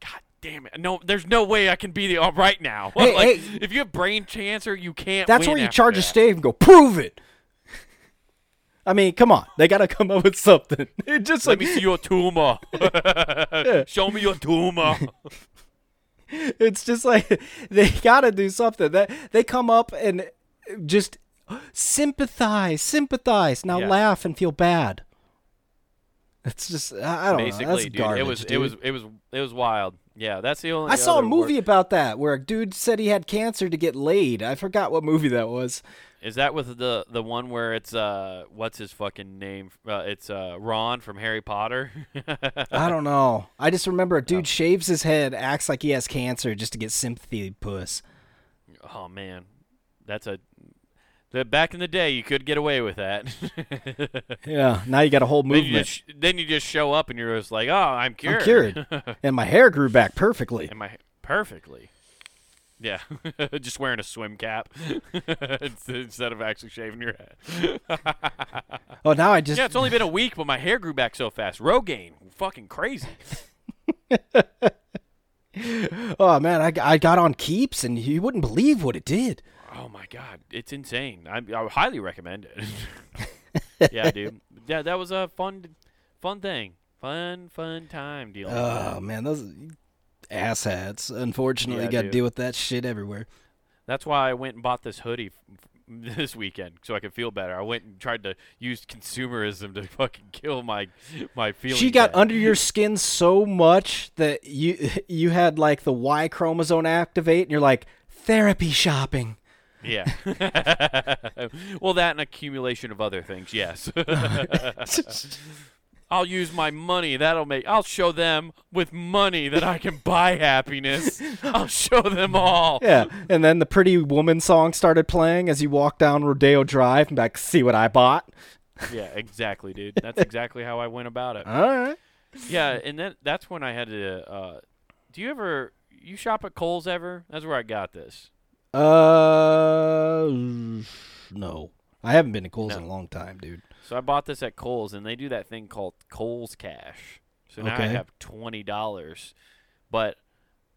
[0.00, 0.78] god damn it.
[0.78, 2.92] No there's no way I can be the all right now.
[2.96, 3.58] Hey, like hey.
[3.62, 6.02] if you have brain cancer you can't That's where you charge a that.
[6.02, 7.20] stave and go prove it.
[8.86, 10.86] I mean, come on, they got to come up with something.
[11.06, 12.58] It just let like me see your tumor.
[13.86, 14.96] Show me your tumor
[16.28, 18.92] it's just like they got to do something.
[18.92, 20.30] That they come up and
[20.84, 21.18] just
[21.72, 23.64] sympathize, sympathize.
[23.64, 23.88] Now Yeah.
[23.88, 25.02] laugh and feel bad.
[26.44, 27.72] It's just I don't basically know.
[27.72, 28.20] That's dude garbage.
[28.20, 31.18] it was it was it was it was wild yeah that's the only I saw
[31.18, 34.42] a movie about that where a dude said he had cancer to get laid.
[34.42, 35.82] I forgot what movie that was.
[36.22, 39.70] Is that with the the one where it's uh what's his fucking name?
[39.86, 41.92] Uh, it's uh Ron from Harry Potter.
[42.72, 43.46] I don't know.
[43.58, 46.78] I just remember a dude shaves his head, acts like he has cancer just to
[46.78, 48.02] get sympathy puss.
[48.94, 49.44] oh man,
[50.04, 50.38] that's a.
[51.32, 53.26] The, back in the day, you could get away with that.
[54.46, 55.86] Yeah, now you got a whole then, you movement.
[55.86, 58.36] just, then you just show up and you're just like, oh, I'm cured.
[58.36, 58.86] I'm cured.
[59.24, 60.70] and my hair grew back perfectly.
[60.70, 61.90] Am I perfectly?
[62.78, 63.00] Yeah,
[63.60, 64.68] just wearing a swim cap
[65.88, 67.80] instead of actually shaving your head.
[69.04, 71.14] Oh, now I just yeah, it's only been a week, but my hair grew back
[71.14, 71.60] so fast.
[71.60, 73.06] Rogaine, fucking crazy.
[76.18, 79.42] oh man, I, I got on Keeps, and you wouldn't believe what it did.
[79.72, 81.28] Oh my god, it's insane.
[81.30, 83.92] I, I highly recommend it.
[83.92, 84.40] yeah, dude.
[84.66, 85.76] Yeah, that was a fun,
[86.20, 86.72] fun thing.
[87.00, 88.54] Fun, fun time dealing.
[88.54, 89.44] Oh man, those
[90.30, 91.14] asshats.
[91.14, 93.26] Unfortunately, Yeah, got to deal with that shit everywhere.
[93.86, 95.30] That's why I went and bought this hoodie
[95.88, 97.54] this weekend so I could feel better.
[97.56, 100.88] I went and tried to use consumerism to fucking kill my
[101.34, 101.78] my feelings.
[101.78, 102.20] She got bad.
[102.20, 107.50] under your skin so much that you you had like the Y chromosome activate, and
[107.50, 109.36] you're like therapy shopping.
[109.84, 110.06] Yeah.
[111.80, 113.54] well, that and accumulation of other things.
[113.54, 113.88] Yes.
[116.10, 117.16] I'll use my money.
[117.16, 117.66] That'll make.
[117.66, 121.20] I'll show them with money that I can buy happiness.
[121.42, 122.78] I'll show them all.
[122.80, 127.08] Yeah, and then the Pretty Woman song started playing as you walked down Rodeo Drive
[127.08, 128.30] and back, see what I bought.
[128.92, 129.94] Yeah, exactly, dude.
[130.02, 131.46] That's exactly how I went about it.
[131.46, 131.96] All right.
[132.48, 134.30] Yeah, and then that's when I had to.
[134.30, 134.60] Uh,
[135.10, 137.24] do you ever you shop at Kohl's ever?
[137.30, 138.30] That's where I got this.
[138.74, 140.28] Uh,
[141.30, 141.70] no,
[142.06, 143.62] I haven't been to Kohl's in a long time, dude.
[143.84, 147.20] So I bought this at Kohl's, and they do that thing called Kohl's Cash.
[147.48, 149.34] So now I have twenty dollars,
[149.90, 150.16] but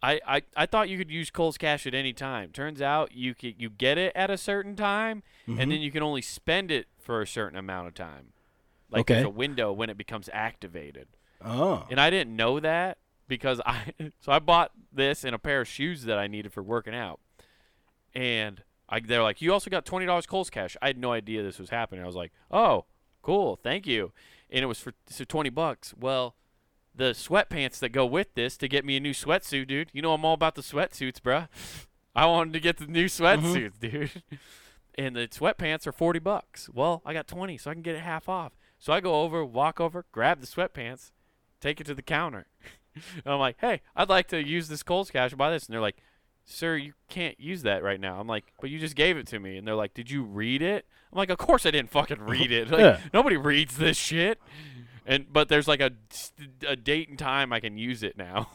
[0.02, 2.52] I, I I thought you could use Kohl's Cash at any time.
[2.52, 5.60] Turns out you can, you get it at a certain time, Mm-hmm.
[5.62, 8.34] and then you can only spend it for a certain amount of time.
[8.92, 9.16] Like Okay.
[9.16, 11.08] there's a window when it becomes activated.
[11.44, 15.62] Oh, And I didn't know that because I so I bought this and a pair
[15.62, 17.20] of shoes that I needed for working out.
[18.16, 21.44] And I they're like, "You also got twenty dollars Kohl's cash." I had no idea
[21.44, 22.04] this was happening.
[22.04, 22.86] I was like, "Oh,
[23.22, 24.12] cool, thank you."
[24.50, 25.94] And it was for so twenty bucks.
[25.98, 26.36] Well,
[26.96, 29.90] the sweatpants that go with this to get me a new sweatsuit, dude.
[29.94, 31.48] You know I'm all about the sweatsuits, bruh.
[32.16, 33.24] I wanted to get the new mm-hmm.
[33.24, 34.24] sweatsuits, dude.
[34.96, 36.70] And the sweatpants are forty bucks.
[36.74, 38.54] Well, I got twenty, so I can get it half off.
[38.80, 41.12] So I go over, walk over, grab the sweatpants,
[41.60, 42.48] take it to the counter.
[42.96, 45.66] and I'm like, hey, I'd like to use this Kohl's cash and buy this.
[45.66, 45.98] And they're like,
[46.52, 48.20] sir, you can't use that right now.
[48.20, 49.58] I'm like, but you just gave it to me.
[49.58, 50.86] And they're like, did you read it?
[51.12, 52.70] I'm like, of course I didn't fucking read it.
[52.70, 53.00] Like, Yeah.
[53.14, 54.40] nobody reads this shit.
[55.06, 55.92] And but there's like a,
[56.68, 58.50] a date and time I can use it now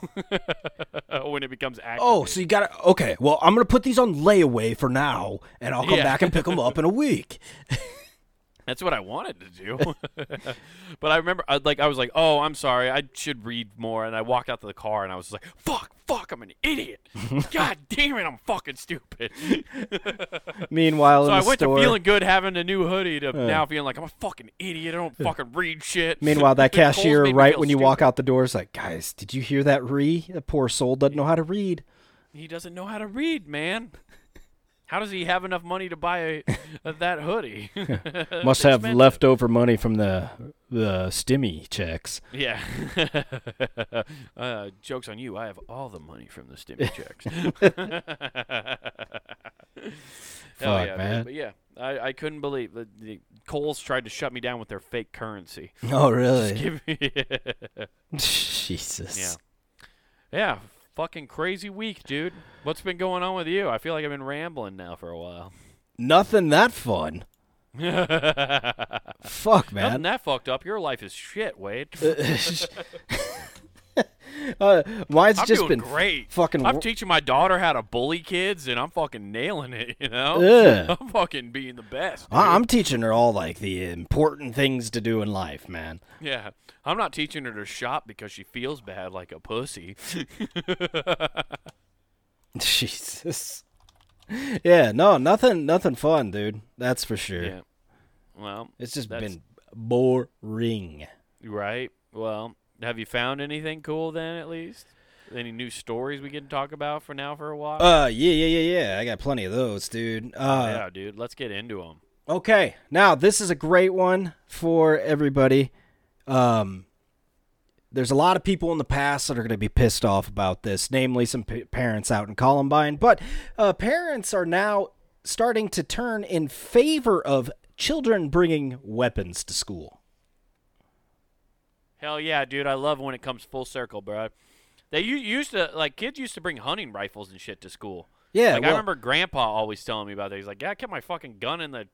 [1.25, 2.01] when it becomes active.
[2.07, 5.41] oh, so you got to Okay, well, I'm gonna put these on layaway for now,
[5.61, 6.05] and I'll come Yeah.
[6.05, 7.39] back and pick them up in a week.
[8.67, 9.95] That's what I wanted to do.
[11.01, 12.91] but I remember, I, like, I was like, "Oh, I'm sorry.
[12.91, 15.45] I should read more." And I walked out to the car, and I was like,
[15.57, 17.09] "Fuck, fuck, I'm an idiot.
[17.51, 19.33] God damn it, I'm fucking stupid."
[20.71, 23.67] Meanwhile, so I the went store, to feeling good having a new hoodie to now
[23.67, 24.95] feeling like I'm a fucking idiot.
[24.95, 26.23] I don't fucking read shit.
[26.23, 29.43] Meanwhile, that cashier, right when you walk out the door, is like, "Guys, did you
[29.43, 29.85] hear that?
[29.85, 31.85] Ree, that poor soul doesn't know how to read."
[32.35, 33.93] he doesn't know how to read, man.
[34.87, 36.43] How does he have enough money to buy
[36.85, 37.71] a, that hoodie?
[38.45, 38.97] Must have expensive.
[38.97, 40.31] leftover money from the
[40.71, 42.21] the stimmy checks.
[42.33, 42.61] Yeah.
[44.37, 45.37] uh, joke's on you.
[45.37, 47.25] I have all the money from the stimmy checks.
[50.57, 51.25] Fuck, yeah, man.
[51.25, 54.69] But yeah, I, I couldn't believe the, the Kohl's tried to shut me down with
[54.69, 55.73] their fake currency.
[55.91, 56.81] Oh, really?
[58.17, 59.19] Jesus.
[59.19, 59.35] yeah.
[60.33, 60.59] Yeah.
[60.95, 62.33] Fucking crazy week, dude.
[62.63, 63.69] What's been going on with you?
[63.69, 65.53] I feel like I've been rambling now for a while.
[65.99, 67.25] Nothing that fun.
[69.25, 69.83] Fuck, man.
[69.89, 70.65] Nothing that fucked up.
[70.65, 71.89] Your life is shit, Wade.
[74.61, 76.31] uh, mine's I'm just doing been great.
[76.33, 76.65] fucking.
[76.67, 79.97] I'm teaching my daughter how to bully kids, and I'm fucking nailing it.
[80.01, 80.97] You know, Yeah.
[81.01, 82.29] I'm fucking being the best.
[82.31, 82.39] dude.
[82.39, 86.01] I'm teaching her all like the important things to do in life, man.
[86.21, 86.51] yeah,
[86.85, 89.97] I'm not teaching her to shop because she feels bad like a pussy.
[92.59, 93.65] Jesus.
[94.65, 96.61] Yeah, no, nothing, nothing fun, dude.
[96.79, 97.45] That's for sure.
[97.45, 97.61] yeah.
[98.37, 99.43] Well, It's just been
[99.75, 101.07] boring.
[101.43, 101.91] right.
[102.13, 104.37] Well, have you found anything cool then?
[104.37, 104.87] At least
[105.35, 107.83] any new stories we can talk about for now for a while?
[107.83, 108.99] Uh, yeah, yeah, yeah, yeah.
[108.99, 110.33] I got plenty of those, dude.
[110.37, 111.19] Uh, yeah, dude.
[111.19, 111.97] Let's get into them.
[112.29, 115.73] Okay, now this is a great one for everybody.
[116.27, 116.87] Um,
[117.93, 120.27] there's a lot of people in the past that are going to be pissed off
[120.27, 122.97] about this, namely some p- parents out in Columbine.
[122.97, 123.21] But
[123.59, 124.89] uh, parents are now
[125.23, 130.01] starting to turn in favor of children bringing weapons to school.
[132.05, 132.67] Hell yeah, dude!
[132.67, 134.29] I love when it comes full circle, bro.
[134.91, 138.11] They used to like kids used to bring hunting rifles and shit to school.
[138.35, 140.37] Yeah, like I remember Grandpa always telling me about that.
[140.37, 141.89] He's like, "Yeah, I kept my fucking gun in the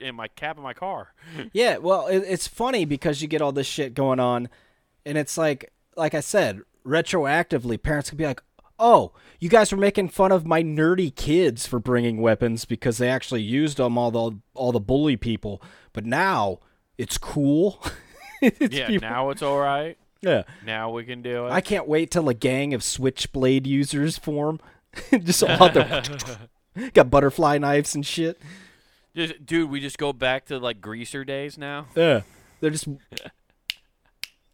[0.00, 1.12] in my cab of my car."
[1.52, 4.48] Yeah, well, it, it's funny because you get all this shit going on,
[5.04, 8.42] and it's like, like I said, retroactively, parents could be like,
[8.78, 13.10] "Oh, you guys were making fun of my nerdy kids for bringing weapons because they
[13.10, 15.60] actually used them all the all the bully people,
[15.92, 16.60] but now
[16.96, 17.84] it's cool."
[18.40, 19.96] It's yeah, people- now it's all right.
[20.22, 20.42] Yeah.
[20.64, 21.50] Now we can do it.
[21.50, 24.60] I can't wait till a gang of switchblade users form.
[25.22, 26.02] just all there.
[26.94, 28.40] Got butterfly knives and shit.
[29.14, 31.86] Just, dude, we just go back to like greaser days now.
[31.96, 32.22] Yeah.
[32.60, 32.88] They're just.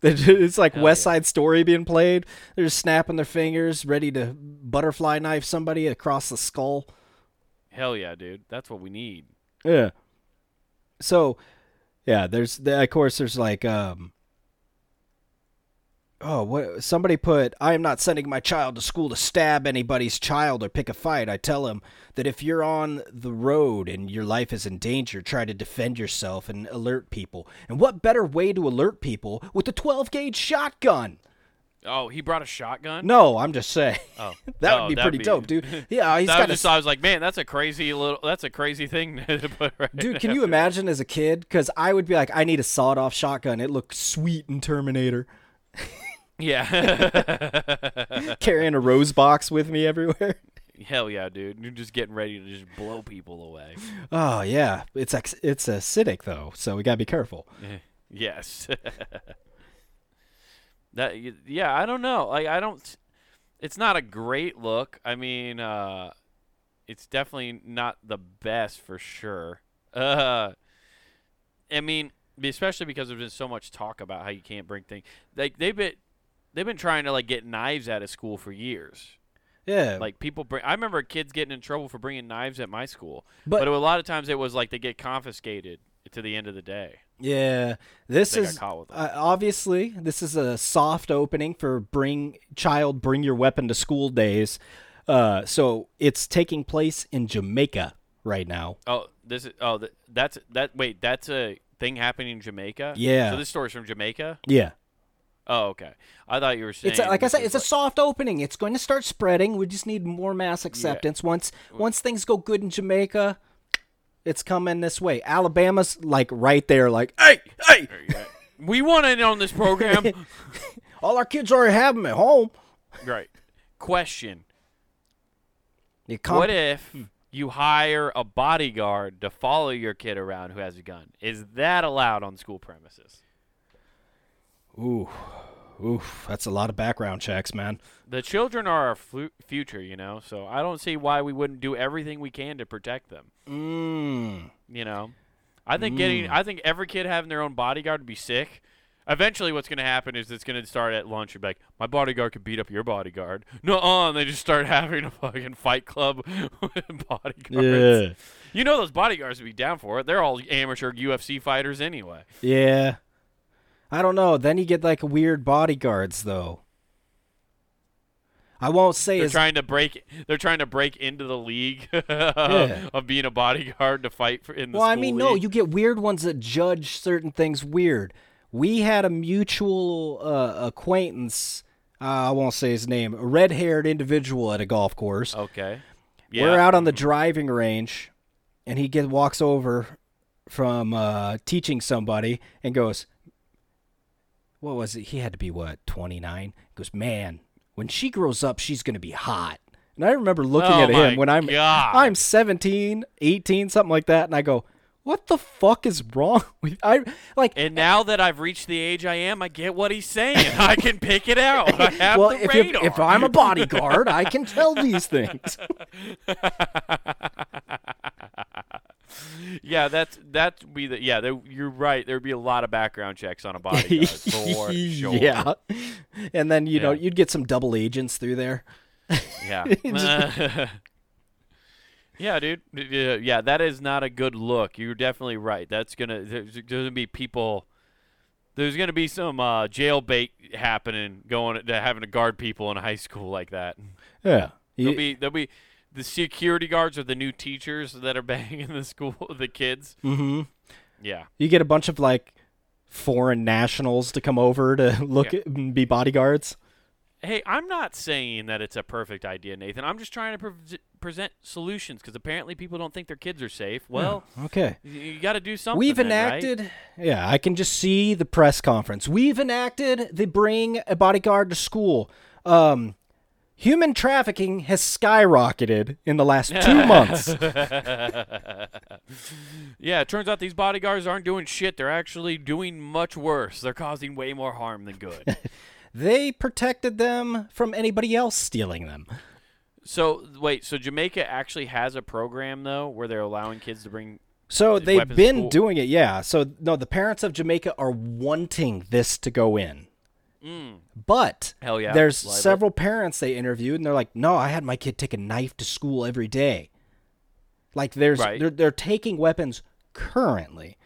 [0.03, 1.13] It's like Hell West yeah.
[1.13, 2.27] Side Story being played.
[2.55, 6.87] They're just snapping their fingers, ready to butterfly knife somebody across the skull.
[7.71, 8.43] Hell yeah, dude.
[8.49, 9.27] That's what we need.
[9.65, 9.91] Yeah.
[11.01, 11.37] So,
[12.07, 14.13] yeah, there's the, of course there's like um
[16.19, 20.19] Oh, what somebody put I am not sending my child to school to stab anybody's
[20.19, 21.29] child or pick a fight.
[21.29, 21.83] I tell him
[22.15, 25.99] that if you're on the road and your life is in danger, try to defend
[25.99, 27.47] yourself and alert people.
[27.69, 31.19] And what better way to alert people with a 12 gauge shotgun?
[31.87, 33.07] Oh, he brought a shotgun.
[33.07, 33.99] No, I'm just saying.
[34.19, 35.65] Oh, that Oh, would be that'd pretty dope, dude.
[35.89, 38.19] Yeah, he's got just, a I was like, man, that's a crazy little.
[38.23, 39.95] That's a crazy thing to put right.
[39.97, 41.41] Dude, can you imagine as a kid?
[41.41, 43.61] Because I would be like, I need a sawed off shotgun.
[43.61, 45.27] It looked sweet in Terminator.
[46.39, 48.35] Yeah.
[48.41, 50.37] Carrying a rose box with me everywhere.
[50.85, 51.59] Hell yeah, dude.
[51.59, 53.77] You're just getting ready to just blow people away.
[54.13, 57.47] Oh yeah, it's ex- it's acidic though, so we gotta be careful.
[58.11, 58.69] yes.
[60.97, 61.15] That
[61.47, 62.27] yeah, I don't know.
[62.29, 62.97] Like I don't
[63.61, 64.99] it's not a great look.
[65.05, 66.11] I mean, uh
[66.89, 69.61] it's definitely not the best for sure.
[69.95, 70.53] Uh
[71.73, 75.05] I mean, especially because there's been so much talk about how you can't bring things.
[75.37, 75.95] Like they've been
[76.55, 79.13] they've been trying to like get knives out of school for years.
[79.67, 80.63] Yeah, Like people bring.
[80.65, 83.77] I remember kids getting in trouble for bringing knives at my school, But- but, a
[83.79, 85.81] lot of times it was like they get confiscated
[86.13, 87.01] to the end of the day.
[87.19, 87.77] Yeah.
[88.09, 88.99] This is caught with them.
[88.99, 94.09] uh, obviously this is a soft opening for bring child bring your weapon to school
[94.09, 94.59] days.
[95.09, 97.95] Uh, so it's taking place in Jamaica
[98.25, 98.77] right now.
[98.87, 99.53] Oh, this is.
[99.61, 100.75] Oh, th- that's that.
[100.77, 102.95] Wait, that's a thing happening in Jamaica.
[102.97, 103.31] Yeah.
[103.31, 104.39] So this story's from Jamaica.
[104.47, 104.71] Yeah.
[105.49, 105.93] Oh, okay.
[106.29, 106.91] I thought you were saying.
[106.93, 108.41] It's a, like I said, it's a soft opening.
[108.41, 109.57] It's going to start spreading.
[109.57, 111.23] We just need more mass acceptance.
[111.23, 113.39] Once once things go good in Jamaica,
[114.27, 115.23] it's coming this way.
[115.25, 117.89] Alabama's like right there, like, hey, hey,
[118.59, 120.27] we want in on this program.
[121.03, 122.51] all our kids already have them at home.
[123.05, 123.31] right.
[123.79, 124.45] Question:
[126.23, 126.95] comp- What if
[127.31, 131.13] you hire a bodyguard to follow your kid around who has a gun?
[131.21, 133.23] Is that allowed on school premises?
[134.79, 135.09] Ooh,
[135.85, 137.81] oof, that's a lot of background checks, man.
[138.09, 140.21] The children are our flu- future, you know.
[140.25, 143.33] So I don't see why we wouldn't do everything we can to protect them.
[143.49, 144.51] Mm.
[144.69, 145.11] You know,
[145.67, 148.63] I think getting, I think every kid having their own bodyguard would be sick.
[149.09, 151.35] Eventually, what's going to happen is it's going to start at lunch.
[151.35, 153.45] You're like, my bodyguard could beat up your bodyguard.
[153.63, 156.27] No, and they just start having a fucking fight club
[156.61, 157.47] with bodyguards.
[157.65, 158.15] Yeah,
[158.53, 160.07] You know those bodyguards would be down for it.
[160.07, 162.23] They're all amateur UFC fighters anyway.
[162.41, 162.97] yeah.
[163.91, 164.37] I don't know.
[164.37, 166.61] Then you get like weird bodyguards, though.
[168.61, 170.05] I won't say They're trying to break.
[170.27, 172.89] They're trying to break into the league Yeah.
[172.95, 175.69] of being a bodyguard to fight for in the Well, I mean, no, you get
[175.69, 178.15] weird ones that judge certain things weird.
[178.53, 181.65] We had a mutual uh, acquaintance.
[182.01, 183.13] Uh, I won't say his name.
[183.13, 185.35] A red-haired individual at a golf course.
[185.35, 185.83] Okay.
[186.31, 186.45] Yeah.
[186.45, 188.11] We're out on the driving range,
[188.67, 189.99] and he get walks over
[190.49, 193.07] from uh, teaching somebody and goes,
[194.61, 195.03] "What was it?
[195.03, 196.53] He had to be what twenty nine.
[196.57, 197.41] He goes, man,
[197.75, 199.61] when she grows up, she's gonna be hot."
[199.97, 201.95] And I remember looking Oh at him when I'm God.
[201.95, 204.65] I'm 17, 18, something like that, and I go,
[205.05, 207.03] "What the fuck is wrong with I
[207.35, 210.55] like?" And now that I've reached the age I am, I get what he's saying.
[210.59, 211.81] I can pick it out.
[211.81, 212.85] I have well, the if, radar.
[212.85, 215.57] if I'm a bodyguard, I can tell these things.
[219.63, 221.21] yeah, that's that be the yeah.
[221.21, 222.07] There, you're right.
[222.07, 225.15] There'd be a lot of background checks on a bodyguard for sure.
[225.15, 225.55] Yeah,
[226.33, 228.65] and then you know you'd get some double agents through there.
[229.45, 229.65] Yeah.
[232.19, 232.63] yeah, dude.
[232.73, 234.79] Yeah, yeah, that is not a good look.
[234.79, 235.69] You're definitely right.
[235.69, 237.67] That's gonna there's, there's gonna be people.
[238.55, 242.77] There's gonna be some uh, jail bait happening, going to having to guard people in
[242.77, 243.77] a high school like that.
[244.25, 244.51] Yeah.
[244.77, 245.49] there'll be there'll be
[245.97, 249.97] the security guards are the new teachers that are banging the school the kids.
[250.05, 250.43] Mm-hmm.
[251.03, 251.25] Yeah.
[251.39, 252.35] You get a bunch of like
[252.89, 255.41] foreign nationals to come over to look Yeah.
[255.41, 256.57] at, and be bodyguards.
[257.23, 259.85] Hey, I'm not saying that it's a perfect idea, Nathan.
[259.85, 263.49] I'm just trying to pre- present solutions because apparently people don't think their kids are
[263.49, 263.83] safe.
[263.89, 264.77] Well, Okay.
[264.85, 265.79] you, you got to do something.
[265.79, 266.45] We've then, right?
[266.45, 269.09] enacted, yeah, I can just see the press conference.
[269.09, 272.11] We've enacted the bring a bodyguard to school.
[272.45, 272.95] Um,
[273.57, 277.29] human trafficking has skyrocketed in the last two months.
[279.79, 281.77] yeah, it turns out these bodyguards aren't doing shit.
[281.77, 283.61] They're actually doing much worse.
[283.61, 285.37] They're causing way more harm than good.
[285.95, 289.07] They protected them from anybody else stealing them.
[289.83, 294.21] so, wait, so Jamaica actually has a program, though, where they're allowing kids to bring.
[294.51, 296.21] So they've been doing it, yeah.
[296.21, 299.87] So no, the parents of Jamaica are wanting this to go in.
[300.45, 300.77] Mm.
[301.07, 302.41] But Hell yeah, there's love it.
[302.41, 305.57] several parents they interviewed, and they're like, "No, I had my kid take a knife
[305.59, 306.71] to school every day."
[307.75, 308.39] Like there's Right.
[308.41, 309.63] they're they're taking weapons
[309.93, 310.77] currently.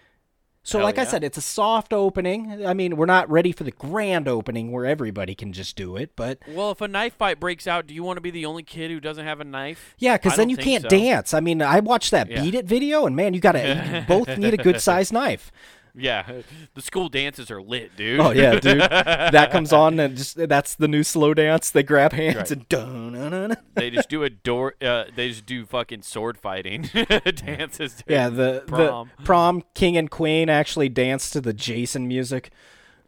[0.62, 2.66] So Hell like I said, it's a soft opening.
[2.66, 6.10] I mean, we're not ready for the grand opening where everybody can just do it,
[6.16, 8.62] but Well, if a knife fight breaks out, do you want to be the only
[8.62, 9.94] kid who doesn't have a knife?
[9.98, 10.88] yeah, because then you can't so.
[10.90, 11.32] dance.
[11.32, 12.42] I mean, I watched that Yeah.
[12.42, 15.50] Beat It video, and man, you gotta you both need a good sized knife.
[15.94, 16.42] Yeah,
[16.74, 18.20] the school dances are lit, dude.
[18.20, 18.80] Oh yeah, dude.
[18.80, 21.70] that comes on and just that's the new slow dance.
[21.70, 22.50] They grab hands Right.
[22.52, 24.74] and dun, dun, dun, they just do a door.
[24.80, 26.82] Uh, they just do fucking sword fighting
[27.34, 27.94] dances.
[27.94, 28.04] Dude.
[28.08, 29.10] Yeah, the Prom.
[29.18, 32.50] the prom king and queen actually dance to the Jason music.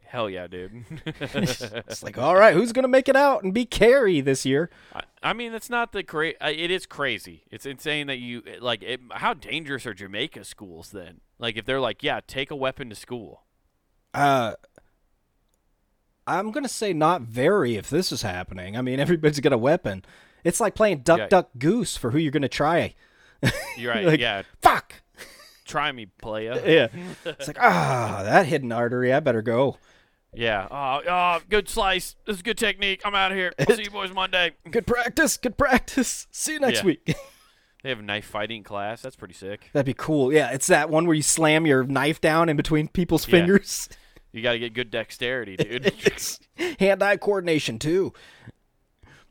[0.05, 0.83] Hell yeah, dude.
[1.07, 4.69] It's like, all right, who's gonna make it out and be Carrie this year?
[4.93, 7.43] I, I mean, it's not the cra- uh, It is crazy.
[7.49, 8.83] It's insane that you like.
[8.83, 11.21] It, how dangerous are Jamaica schools then?
[11.43, 13.43] Like, if they're like, yeah, take a weapon to school.
[14.13, 14.53] Uh,
[16.25, 18.77] I'm gonna say not very if this is happening.
[18.77, 20.05] I mean, everybody's got a weapon.
[20.45, 21.27] It's like playing duck, Yeah.
[21.27, 22.95] duck, goose for who you're gonna try.
[23.77, 24.05] You're right.
[24.07, 24.93] Like- yeah, Fuck.
[25.65, 26.61] try me, playa.
[26.65, 26.87] Yeah.
[27.25, 29.11] It's like ah, that hidden artery.
[29.13, 29.77] I better go.
[30.33, 30.67] Yeah.
[30.71, 32.15] Oh, oh, good slice.
[32.25, 33.01] This is good technique.
[33.03, 33.51] I'm out of here.
[33.59, 34.53] I'll see you boys Monday.
[34.71, 35.35] Good practice.
[35.37, 36.25] Good practice.
[36.31, 36.85] See you next Yeah.
[36.85, 37.15] week.
[37.83, 39.01] They have a knife fighting class.
[39.01, 39.69] That's pretty sick.
[39.73, 40.31] That'd be cool.
[40.33, 43.31] Yeah, it's that one where you slam your knife down in between people's Yeah.
[43.39, 43.89] fingers.
[44.31, 45.93] You got to get good dexterity, dude.
[46.79, 48.13] Hand-eye coordination too.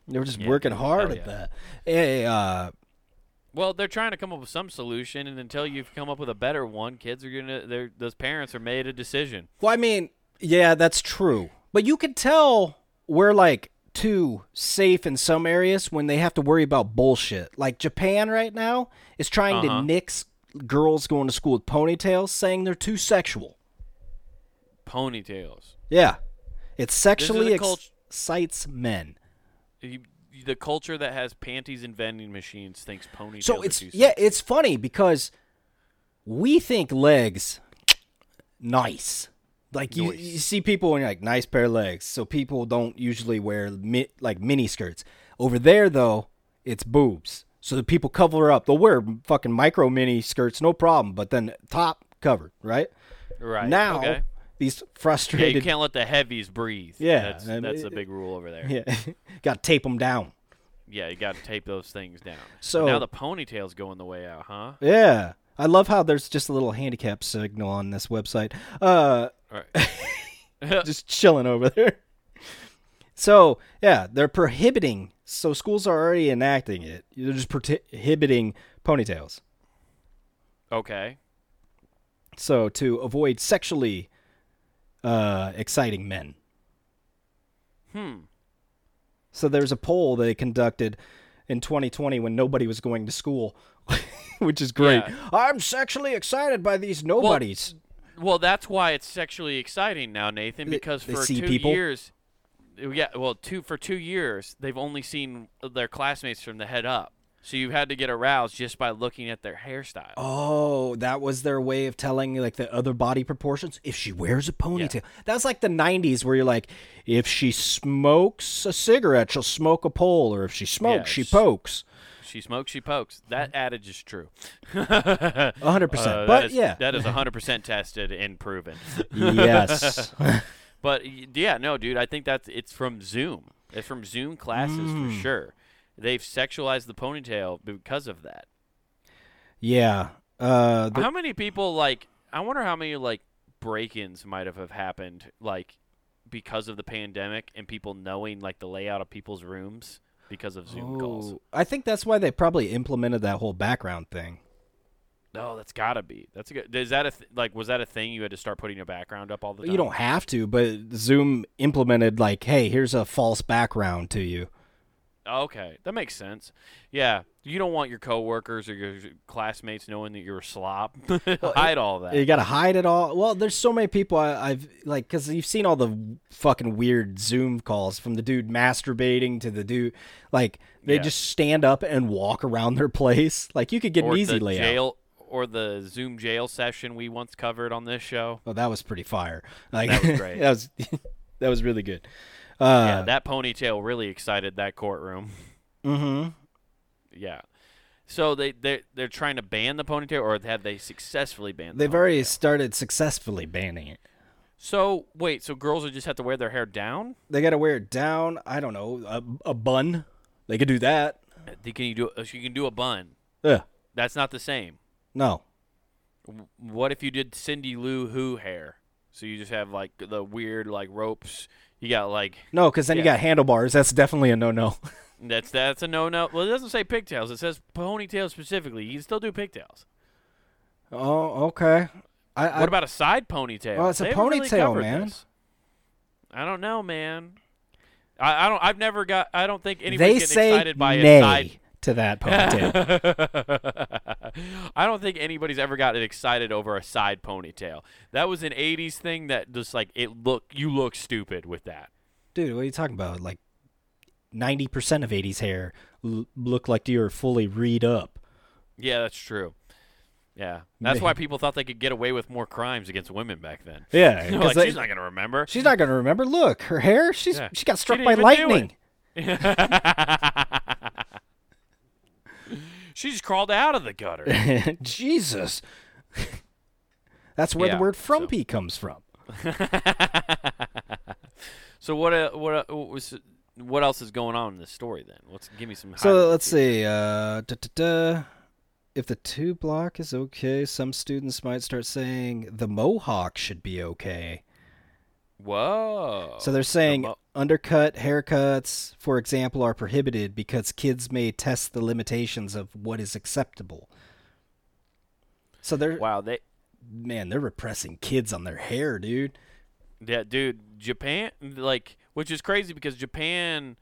[0.07, 1.25] They were just Yeah, working hard at yeah.
[1.25, 1.51] that.
[1.85, 2.71] Hey, uh,
[3.55, 6.29] Well, they're trying to come up with some solution, and until you've come up with
[6.29, 7.89] a better one, kids are gonna.
[7.99, 9.49] Those parents are made a decision.
[9.61, 11.51] well, I mean, yeah, that's true.
[11.73, 12.77] But you can tell
[13.09, 17.59] we're like too safe in some areas when they have to worry about bullshit.
[17.59, 18.89] Like Japan right now
[19.19, 19.81] is trying Uh-huh.
[19.81, 20.25] to nix
[20.67, 23.57] girls going to school with ponytails, saying they're too sexual.
[24.87, 25.75] Ponytails.
[25.91, 26.17] Yeah,
[26.77, 29.17] it sexually cult- excites men.
[29.81, 33.45] The culture that has panties and vending machines thinks ponytails.
[33.45, 34.23] So are it's too yeah, sexy.
[34.25, 35.31] it's funny because
[36.25, 37.61] we think legs
[38.61, 39.29] nice.
[39.73, 42.05] Like you, you see people and you're like nice pair of legs.
[42.05, 45.05] So people don't usually wear mi- like mini skirts.
[45.39, 46.29] Over there though,
[46.65, 47.45] it's boobs.
[47.61, 48.67] So the people cover up.
[48.67, 51.15] They'll wear fucking micro mini skirts, no problem.
[51.15, 52.89] But then top covered, right?
[53.41, 54.23] right Now Okay.
[54.59, 56.97] these Yeah, you frustrated, can't let the heavies breathe.
[56.99, 58.67] Yeah, that's, that's it- a big rule over there.
[58.69, 58.95] yeah,
[59.43, 60.33] got to tape them down.
[60.89, 62.37] Yeah, you got to tape those things down.
[62.61, 64.73] So- now the ponytails going the way out, huh?
[64.81, 68.53] Yeah, I love how there's just a little handicap signal on this website.
[68.81, 69.89] Uh, right.
[70.85, 71.99] just chilling over there.
[73.15, 75.13] So yeah, they're prohibiting.
[75.25, 77.05] So schools are already enacting it.
[77.17, 79.41] They're just prohibiting ponytails.
[80.71, 81.19] okay.
[82.37, 84.09] So to avoid sexually
[85.05, 86.35] uh, exciting men.
[87.93, 88.21] Hmm.
[89.33, 90.97] So there's a poll they conducted
[91.49, 93.57] in 2020 when nobody was going to school,
[94.39, 95.03] which is great.
[95.07, 95.29] Yeah.
[95.33, 97.75] I'm sexually excited by these nobodies.
[97.75, 97.92] Well,
[98.39, 101.71] that's why it's sexually exciting now, Nathan, because they for two people?
[101.71, 102.13] years,
[102.77, 107.13] yeah, well, two for two years, they've only seen their classmates from the head up.
[107.45, 110.13] So you had to get aroused just by looking at their hairstyle.
[110.17, 113.81] Oh, that was their way of telling like the other body proportions.
[113.83, 116.69] If she wears a ponytail, that was like the '90s, where you're like,
[117.05, 121.31] if she smokes a cigarette, she'll smoke a pole, or if she smokes, she Yes.
[121.31, 121.85] pokes.
[122.33, 123.21] She smokes, she pokes.
[123.29, 124.29] That adage is true.
[124.73, 126.17] Hundred percent.
[126.21, 128.77] Uh, But is- yeah, that is 100% tested and proven.
[129.13, 130.15] yes,
[130.83, 131.03] But
[131.37, 133.51] yeah, no, dude, I think that's it's from Zoom.
[133.71, 135.15] It's from Zoom classes Mm.
[135.15, 135.55] for sure.
[135.99, 138.47] They've sexualized the ponytail because of that.
[139.61, 140.09] yeah.
[140.41, 142.09] Uh, the, how many people like?
[142.33, 143.21] I wonder how many like
[143.61, 145.77] break-ins might have have happened like
[146.29, 150.01] because of the pandemic and people knowing like the layout of people's rooms
[150.33, 151.35] because of Zoom calls.
[151.53, 154.39] I think that's why they probably implemented that whole background thing.
[155.35, 156.29] No, that's gotta be.
[156.35, 156.75] That's a good.
[156.75, 157.55] Is that a th- like?
[157.55, 159.71] Was that a thing you had to start putting your background up all the time?
[159.71, 164.49] You don't have to, but Zoom implemented like, hey, here's a false background to you.
[165.27, 166.51] Okay, that makes sense.
[166.91, 168.99] Yeah, you don't want your coworkers or your
[169.29, 170.97] classmates knowing that you're a slob.
[171.43, 172.15] Hide all that.
[172.15, 173.17] You gotta hide it all.
[173.17, 175.97] Well, there's so many people I, I've like because you've seen all the
[176.31, 179.93] fucking weird Zoom calls from the dude masturbating to the dude
[180.33, 181.03] like they Yeah.
[181.03, 183.49] just stand up and walk around their place.
[183.55, 184.63] Like you could get or an easy layout.
[184.65, 188.41] jail or the Zoom jail session we once covered on this show.
[188.47, 189.43] Oh, that was pretty fire.
[189.71, 190.41] Like That was great.
[190.41, 190.71] that was
[191.39, 192.07] that was really good.
[192.63, 195.31] Uh, yeah, that ponytail really excited that courtroom.
[195.85, 196.29] mm-hmm.
[197.13, 197.41] Yeah.
[198.07, 201.79] So they they they're trying to ban the ponytail, or have they successfully banned?
[201.79, 204.01] The They've already started successfully banning it.
[204.57, 207.17] So wait, so girls would just have to wear their hair down?
[207.29, 208.39] They got to wear it down.
[208.47, 210.05] I don't know a, a bun.
[210.47, 211.21] They could do that.
[211.63, 212.11] They- Can you do?
[212.17, 213.17] uh, You can do a bun.
[213.43, 213.63] Yeah.
[213.95, 214.79] That's not the same.
[215.15, 215.43] No.
[216.59, 218.77] What if you did Cindy Lou Who hair?
[219.11, 221.49] So you just have like the weird like ropes.
[221.83, 223.73] You got like No, because then you got handlebars.
[223.73, 224.77] That's definitely a no-no.
[225.21, 226.29] that's that's a no no.
[226.33, 227.33] Well, it doesn't say pigtails.
[227.33, 228.85] It says ponytail specifically.
[228.85, 229.85] You can still do pigtails.
[230.93, 231.89] oh, okay.
[232.37, 233.79] I, I What about a side ponytail?
[233.79, 235.01] Well, it's a They really ponytail, man.
[235.03, 235.27] this.
[236.31, 237.33] I don't know, man.
[238.21, 238.63] I, I don't.
[238.63, 239.27] I've never got.
[239.35, 241.51] I don't think they anybody's getting say excited by nay a side.
[241.81, 244.01] to that ponytail.
[244.77, 247.83] I don't think anybody's ever gotten excited over a side ponytail.
[248.13, 250.45] That was an '80s thing that just like it look.
[250.55, 251.91] You look stupid with that.
[252.35, 253.21] Dude, what are you talking about?
[253.21, 253.39] Like
[254.33, 255.73] ninety percent of '80s hair
[256.05, 258.19] l- look like you're fully reed up.
[258.79, 259.55] Yeah, that's true.
[260.35, 263.65] Yeah, that's why people thought they could get away with more crimes against women back
[263.65, 263.85] then.
[263.93, 265.45] Yeah, like, they- she's not gonna remember.
[265.49, 266.25] she's not gonna remember.
[266.25, 267.13] Look, her hair.
[267.13, 267.51] She's Yeah.
[267.53, 268.73] she got struck didn't by lightning.
[272.95, 274.77] She just crawled out of the gutter.
[274.83, 275.63] Jesus.
[277.37, 279.03] That's where Yeah, the word so- frumpy comes from.
[281.79, 282.13] so what?
[282.13, 282.55] Uh, what?
[282.55, 283.15] Uh, what was?
[283.57, 285.19] What else is going on in this story then?
[285.31, 285.95] Let's give me some.
[285.97, 286.83] So let's here.
[286.83, 286.85] see.
[286.85, 288.23] Uh, da, da, da.
[288.95, 293.83] If the two block is okay, some students might start saying the mohawk should be
[293.83, 294.43] okay.
[295.39, 296.37] Whoa.
[296.41, 301.85] So they're saying mo- undercut haircuts, for example, are prohibited because kids may test the
[301.85, 303.89] limitations of what is acceptable.
[305.61, 306.21] So they're Wow.
[306.21, 306.39] They.
[306.91, 309.39] man, they're repressing kids on their hair, dude.
[310.05, 310.61] Yeah, dude.
[310.79, 313.77] Japan, like, which is crazy because Japan,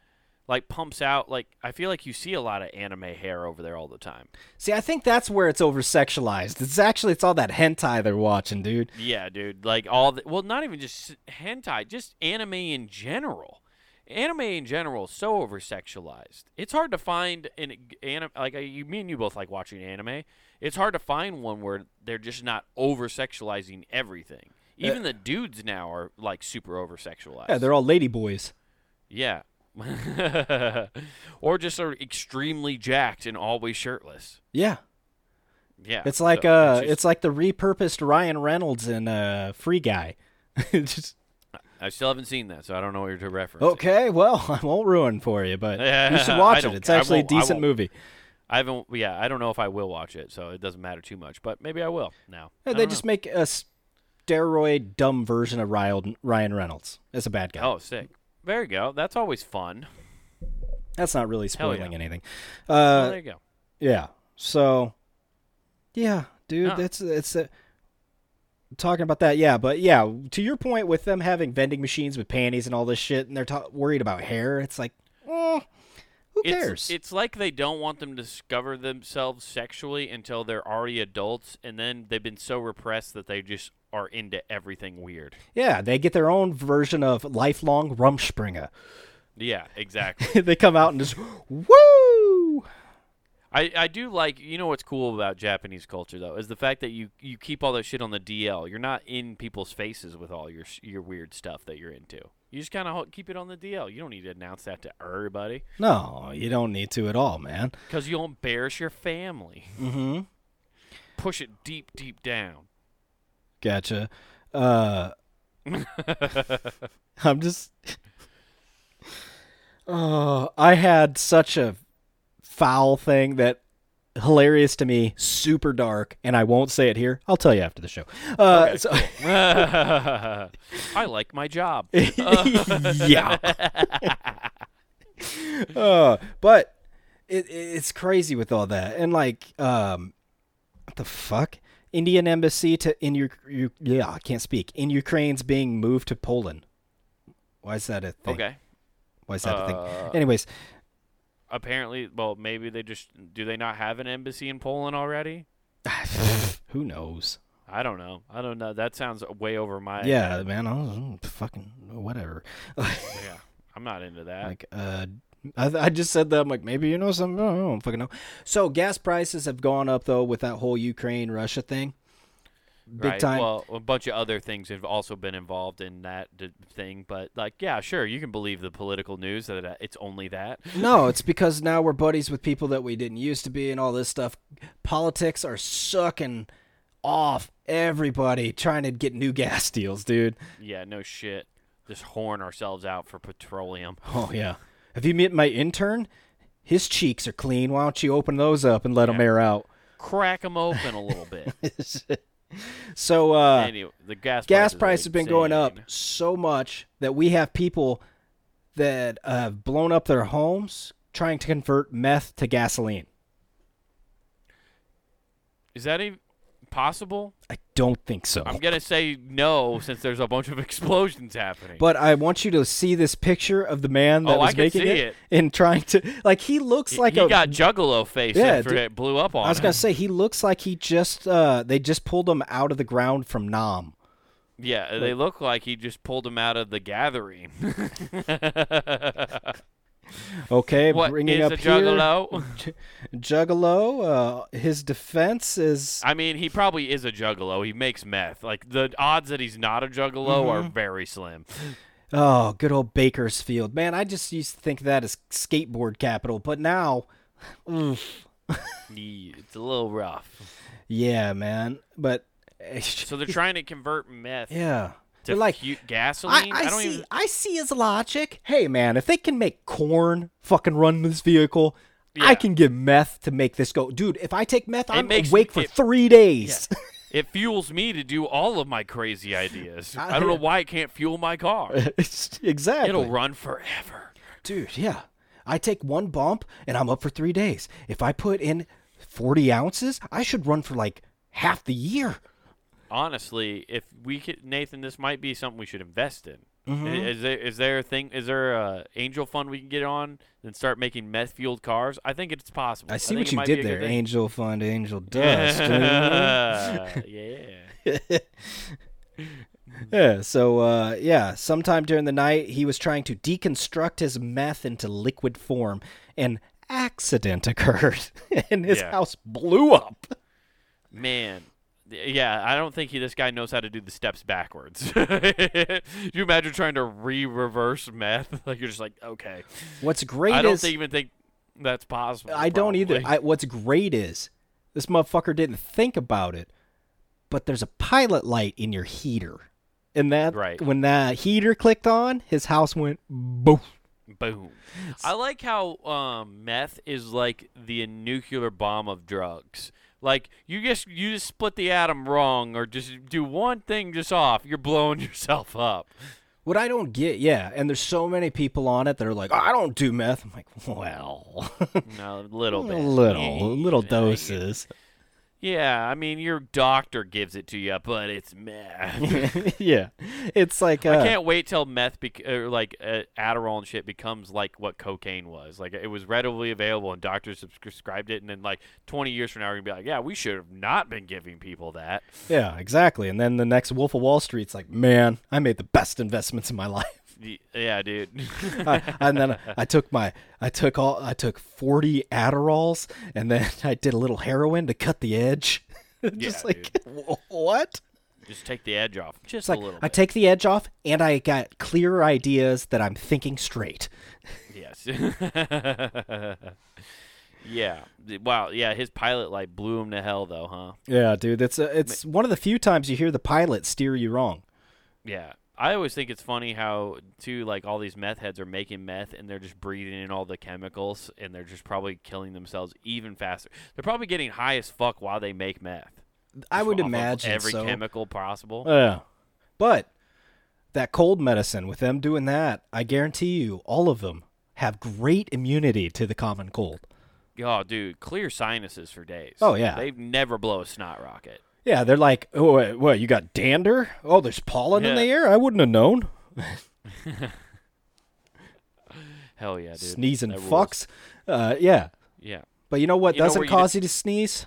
[0.50, 3.62] like, pumps out like I feel like you see a lot of anime hair over
[3.62, 4.28] there all the time.
[4.58, 6.60] See, I think that's where it's over sexualized.
[6.60, 8.90] It's actually it's all that hentai they're watching, dude.
[8.98, 9.64] Yeah, dude.
[9.64, 13.62] Like all the well, not even just hentai, just anime in general.
[14.08, 16.44] Anime in general is so over sexualized.
[16.56, 19.80] It's hard to find an anime like uh, you me and you both like watching
[19.80, 20.24] anime.
[20.60, 24.50] It's hard to find one where they're just not over sexualizing everything.
[24.76, 27.50] Even the dudes now are like super over sexualized.
[27.50, 28.52] Yeah, they're all lady boys.
[29.08, 29.42] Yeah.
[31.40, 34.40] or just are extremely jacked and always shirtless.
[34.52, 34.78] Yeah.
[35.82, 36.02] Yeah.
[36.04, 40.16] It's like so uh just- it's like the repurposed Ryan Reynolds in uh Free Guy.
[40.72, 41.16] Just
[41.80, 43.64] I still haven't seen that, so I don't know what you're to reference.
[43.72, 45.78] okay, well, I won't ruin for you, but
[46.12, 46.74] you should watch it.
[46.74, 46.98] It's care.
[46.98, 47.90] Actually a won't- I decent movie.
[48.50, 48.86] I haven't.
[48.92, 51.40] Yeah, I don't know if I will watch it, so it doesn't matter too much.
[51.40, 52.50] But maybe I will now.
[52.66, 53.10] Yeah, they just know.
[53.12, 53.46] make a
[54.26, 57.62] steroid dumb version of Ryan Reynolds as a bad guy.
[57.62, 58.10] Oh, sick.
[58.44, 58.92] There you go.
[58.92, 59.86] That's always fun.
[60.96, 61.74] That's not really Hell yeah.
[61.76, 62.22] spoiling anything.
[62.68, 63.40] Uh, there you go.
[63.78, 64.08] yeah.
[64.36, 64.94] So,
[65.94, 67.46] yeah, dude, that's it's uh,
[68.78, 69.36] talking about that.
[69.36, 72.84] Yeah, but yeah, to your point with them having vending machines with panties and all
[72.86, 74.58] this shit, and they're ta- worried about hair.
[74.60, 74.92] It's like,
[75.28, 75.60] eh,
[76.44, 76.90] who It's, cares?
[76.90, 81.78] it's like they don't want them to discover themselves sexually until they're already adults, and
[81.78, 85.36] then they've been so repressed that they just are into everything weird.
[85.54, 88.68] yeah, they get their own version of lifelong Rumspringa.
[89.36, 90.40] Yeah, exactly.
[90.42, 91.16] they come out and just
[91.48, 91.66] woo.
[93.52, 96.80] I, I do like you know what's cool about Japanese culture though is the fact
[96.82, 98.68] that you, you keep all that shit on the DL.
[98.70, 102.20] You're not in people's faces with all your your weird stuff that you're into.
[102.50, 103.92] You just kind of keep it on the DL.
[103.92, 107.38] You don't need to announce that to everybody No, you don't need to at all,
[107.38, 107.72] man.
[107.86, 109.64] because you'll embarrass your family.
[109.80, 110.20] Mm-hmm.
[111.16, 112.64] Push it deep, deep down.
[113.60, 114.08] Gotcha.
[114.54, 115.10] Uh,
[117.24, 117.70] I'm just.
[119.92, 121.74] Oh, I had such a
[122.60, 123.62] foul thing that
[124.22, 127.20] hilarious to me, super dark, and I won't say it here.
[127.26, 128.04] I'll tell you after the show.
[128.38, 128.90] Uh, Okay, so-
[130.96, 131.88] I like my job.
[131.92, 133.38] yeah.
[135.76, 136.74] uh, but
[137.28, 140.12] it, it's crazy with all that, and like, um,
[140.84, 141.58] what the fuck?
[141.92, 144.70] Indian embassy to in your, you yeah, I can't speak.
[144.74, 146.66] In Ukraine's being moved to Poland.
[147.62, 148.34] Why is that a thing?
[148.34, 148.56] Okay.
[149.26, 149.76] Why is that a thing?
[149.76, 150.46] Uh, Anyways,
[151.50, 155.46] apparently, well, maybe they just do they not have an embassy in Poland already?
[156.68, 157.38] Who knows?
[157.68, 158.22] I don't know.
[158.28, 158.72] I don't know.
[158.72, 160.46] That sounds way over my Yeah, head.
[160.46, 160.66] man.
[160.66, 162.42] I was fucking whatever.
[162.78, 163.36] yeah.
[163.76, 164.46] I'm not into that.
[164.48, 165.06] like, uh,
[165.56, 166.40] I, I just said that.
[166.40, 167.38] I'm like, maybe you know something.
[167.42, 168.10] I don't fucking know.
[168.44, 171.94] So gas prices have gone up though with that whole Ukraine Russia thing.
[172.98, 173.20] Big right.
[173.20, 173.40] time.
[173.40, 177.30] Well, a bunch of other things have also been involved in that d- thing, but
[177.36, 180.60] like, yeah, sure, you can believe the political news that uh, it's only that.
[180.76, 183.78] no, it's because now we're buddies with people that we didn't used to be, and
[183.78, 184.36] all this stuff.
[184.82, 186.48] Politics are sucking
[187.02, 190.36] off everybody trying to get new gas deals, dude.
[190.60, 191.46] Yeah, no shit.
[191.86, 193.96] Just horn ourselves out for petroleum.
[194.14, 194.56] Oh yeah.
[194.94, 196.08] Have you met my intern?
[196.62, 197.72] His cheeks are clean.
[197.72, 199.68] Why don't you open those up and let them air out?
[199.98, 202.20] Crack them open a little bit.
[202.94, 207.30] so uh, anyway, the gas gas are prices been going up so much that we
[207.30, 208.02] have people
[208.76, 213.06] that have blown up their homes trying to convert meth to gasoline.
[215.74, 216.18] Is that even
[216.70, 217.34] possible?
[217.50, 218.42] I don't think so.
[218.46, 221.76] I'm gonna say no, since there's a bunch of explosions happening.
[221.78, 224.82] But I want you to see this picture of the man that Oh, was making
[224.82, 228.36] see it, and trying to like he looks he, like he a got Juggalo face
[228.36, 228.78] Yeah, after dude.
[228.78, 229.62] it blew up on I was him.
[229.64, 232.84] gonna say he looks like he just uh they just pulled him out of the
[232.84, 233.94] ground from Nam.
[234.62, 237.48] Yeah, they look like he just pulled him out of the gathering.
[240.50, 242.44] Okay, what bringing is up a here, juggalo?
[242.56, 242.74] J-
[243.14, 244.04] Juggalo.
[244.52, 247.64] Uh, his defense is I mean, he probably is a juggalo.
[247.64, 248.42] He makes meth.
[248.42, 250.72] Like the odds that he's not a juggalo are Mm-hmm.
[250.74, 251.44] very slim.
[252.12, 253.74] oh, good old Bakersfield.
[253.74, 257.06] Man, I just used to think that as skateboard capital, but now,
[257.68, 260.58] It's a little rough.
[260.88, 261.78] yeah, man.
[261.96, 262.26] But
[262.80, 264.92] So they're trying to convert meth yeah,
[265.24, 266.52] to they're like fu- I, gasoline.
[266.52, 266.88] I don't see.
[266.94, 267.04] even.
[267.10, 268.40] I see his logic.
[268.44, 271.76] Hey, man, if they can make corn fucking run this vehicle,
[272.20, 273.90] I can get meth to make this go.
[273.90, 276.68] Dude, if I take meth, I'm makes- awake for it- three days.
[277.12, 279.96] It fuels me to do all of my crazy ideas.
[279.98, 281.72] I- I don't know why it can't fuel my car.
[281.98, 282.88] exactly.
[282.88, 284.12] It'll run forever.
[284.42, 285.00] Dude, yeah.
[285.46, 287.68] I take one bump and I'm up for three days.
[287.88, 288.66] If I put in
[289.08, 292.16] 40 ounces, I should run for like half the year.
[292.90, 296.38] Honestly, if we could, Nathan, this might be something we should invest in.
[296.68, 296.86] Mm-hmm.
[296.86, 298.10] I- Is there is there a thing?
[298.12, 301.98] Is there a angel fund we can get on and start making meth fueled cars?
[302.04, 302.92] I think it's possible.
[302.92, 303.82] I see think what you did there.
[303.82, 305.58] Angel fund, angel dust.
[305.58, 307.04] dude.
[307.08, 308.18] yeah.
[309.92, 314.64] yeah, so uh, yeah, sometime during the night, he was trying to deconstruct his meth
[314.64, 315.80] into liquid form.
[316.16, 316.38] An
[316.68, 318.10] accident occurred,
[318.50, 318.90] and his Yeah.
[318.90, 320.06] house blew up.
[320.92, 321.42] Man.
[321.90, 324.92] Yeah, I don't think he, this guy knows how to do the steps backwards.
[326.12, 328.40] You imagine trying to re-reverse meth?
[328.46, 329.42] Like you're just like, okay.
[329.80, 331.10] What's great is I don't is think, even think
[331.60, 332.32] that's possible.
[332.34, 333.00] I don't either.
[333.04, 334.30] I, what's great is
[334.74, 336.52] this motherfucker didn't think about it,
[337.28, 339.50] but there's a pilot light in your heater,
[339.94, 340.60] and that Right.
[340.60, 343.60] when that heater clicked on, his house went boom.
[344.18, 344.50] Boom.
[345.04, 349.70] I like how um, meth is like the nuclear bomb of drugs.
[350.02, 354.12] Like you just you just split the atom wrong or just do one thing just
[354.12, 355.88] off, you're blowing yourself up.
[356.44, 359.30] What I don't get, yeah, and there's so many people on it that are like,
[359.30, 360.24] oh, I don't do meth.
[360.24, 361.52] I'm like, well,
[361.98, 362.78] No, a little bit.
[362.78, 364.66] little, little doses.
[365.40, 369.58] Yeah, I mean your doctor gives it to you, but it's meth.
[369.60, 369.88] yeah,
[370.34, 373.86] it's like uh, I can't wait till meth, bec- or like uh, Adderall and shit,
[373.86, 375.58] becomes like what cocaine was.
[375.58, 378.20] Like it was readily available, and doctors prescribed it.
[378.22, 380.50] And then like 20 years from now, we're gonna be like, yeah, we should have
[380.52, 382.02] not been giving people that.
[382.28, 383.08] yeah, exactly.
[383.08, 386.50] And then the next Wolf of Wall Street's like, man, I made the best investments
[386.50, 386.99] in my life.
[387.54, 388.08] Yeah, dude.
[388.66, 393.50] I, and then I took my I took all I took 40 Adderalls and then
[393.64, 395.64] I did a little heroin to cut the edge.
[396.16, 397.80] Just Yeah, like "Wh- what?
[398.26, 400.68] Just take the edge off, just It's a like little I take the edge off
[400.84, 403.88] and I got clearer ideas that I'm thinking straight.
[404.54, 404.86] yes.
[407.44, 407.80] yeah.
[408.22, 408.50] Wow.
[408.50, 410.72] Yeah, his pilot light blew him to hell, though, huh?
[410.86, 414.10] Yeah, dude, it's it's one of the few times you hear the pilot steer you
[414.10, 414.42] wrong.
[415.04, 415.32] Yeah.
[415.60, 419.12] I always think it's funny how too like all these meth heads are making meth
[419.12, 423.14] and they're just breathing in all the chemicals and they're just probably killing themselves even
[423.14, 423.50] faster.
[423.74, 426.00] They're probably getting high as fuck while they make meth.
[426.50, 427.66] I would imagine every so.
[427.66, 428.64] chemical possible.
[428.66, 429.00] Yeah.
[429.58, 429.92] But
[430.72, 435.28] that cold medicine, with them doing that, I guarantee you, all of them have great
[435.30, 436.80] immunity to the common cold.
[437.42, 439.36] oh, dude, clear sinuses for days.
[439.42, 439.76] Oh, yeah.
[439.76, 441.42] They never blow a snot rocket.
[441.64, 443.90] Yeah, they're like, oh, what, you got dander?
[444.02, 445.28] Oh, there's pollen in the air?
[445.28, 446.08] I wouldn't have known.
[449.36, 449.80] Hell yeah, dude.
[449.80, 450.86] Sneezing That fucks.
[451.28, 451.88] Uh, yeah.
[452.18, 452.42] Yeah.
[452.68, 454.46] But you know what You doesn't you cause you to sneeze?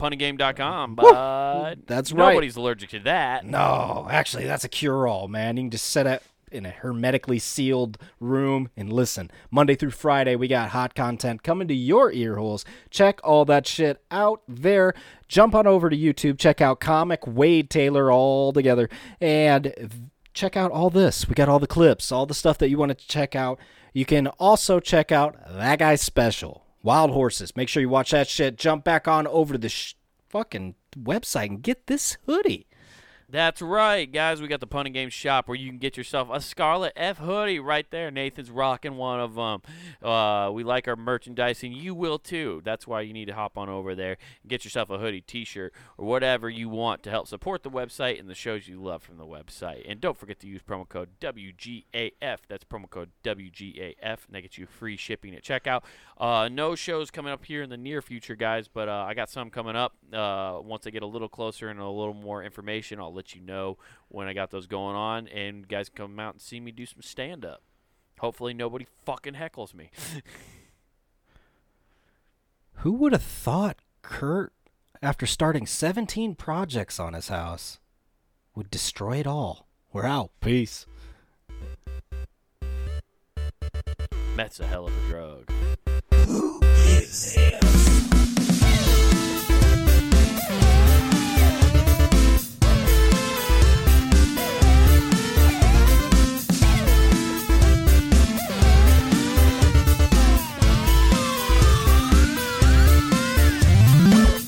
[0.00, 1.12] Punnygame.com, Woo!
[1.12, 2.30] but That's right.
[2.30, 3.44] nobody's allergic to that.
[3.44, 5.56] No, actually, that's a cure-all, man.
[5.56, 6.22] You can just set it
[6.52, 9.30] in a hermetically sealed room and listen.
[9.50, 12.64] Monday through Friday, we got hot content coming to your ear holes.
[12.90, 14.94] Check all that shit out there.
[15.28, 16.38] Jump on over to YouTube.
[16.38, 18.88] Check out Comic Wade Taylor all together,
[19.20, 21.28] and check out all this.
[21.28, 23.58] We got all the clips, all the stuff that you want to check out.
[23.92, 27.56] You can also check out that guy's special, Wild Horses.
[27.56, 28.56] Make sure you watch that shit.
[28.56, 29.94] Jump back on over to the sh-
[30.28, 32.66] fucking website and get this hoodie.
[33.30, 34.40] That's right, guys.
[34.40, 37.60] We got the Punting Game shop where you can get yourself a Scarlet F hoodie
[37.60, 38.10] right there.
[38.10, 39.60] Nathan's rocking one of them.
[40.02, 42.62] Uh, we like our merchandise, and you will too.
[42.64, 45.74] That's why you need to hop on over there and get yourself a hoodie, T-shirt,
[45.98, 49.18] or whatever you want to help support the website and the shows you love from
[49.18, 49.84] the website.
[49.86, 52.38] And don't forget to use promo code WGAF.
[52.48, 55.82] That's promo code WGAF, and that gets you free shipping at checkout.
[56.16, 59.28] Uh, no shows coming up here in the near future, guys, but uh, I got
[59.28, 59.96] some coming up.
[60.10, 63.40] Uh, once I get a little closer and a little more information, I'll let you
[63.40, 63.76] know
[64.08, 67.02] when I got those going on, and guys come out and see me do some
[67.02, 67.62] stand up.
[68.20, 69.90] Hopefully, nobody fucking heckles me.
[72.82, 74.52] Who would have thought Kurt,
[75.02, 77.78] after starting 17 projects on his house,
[78.54, 79.66] would destroy it all?
[79.92, 80.30] We're out.
[80.40, 80.86] Peace.
[84.36, 85.50] That's a hell of a drug.
[86.26, 88.17] Who gives a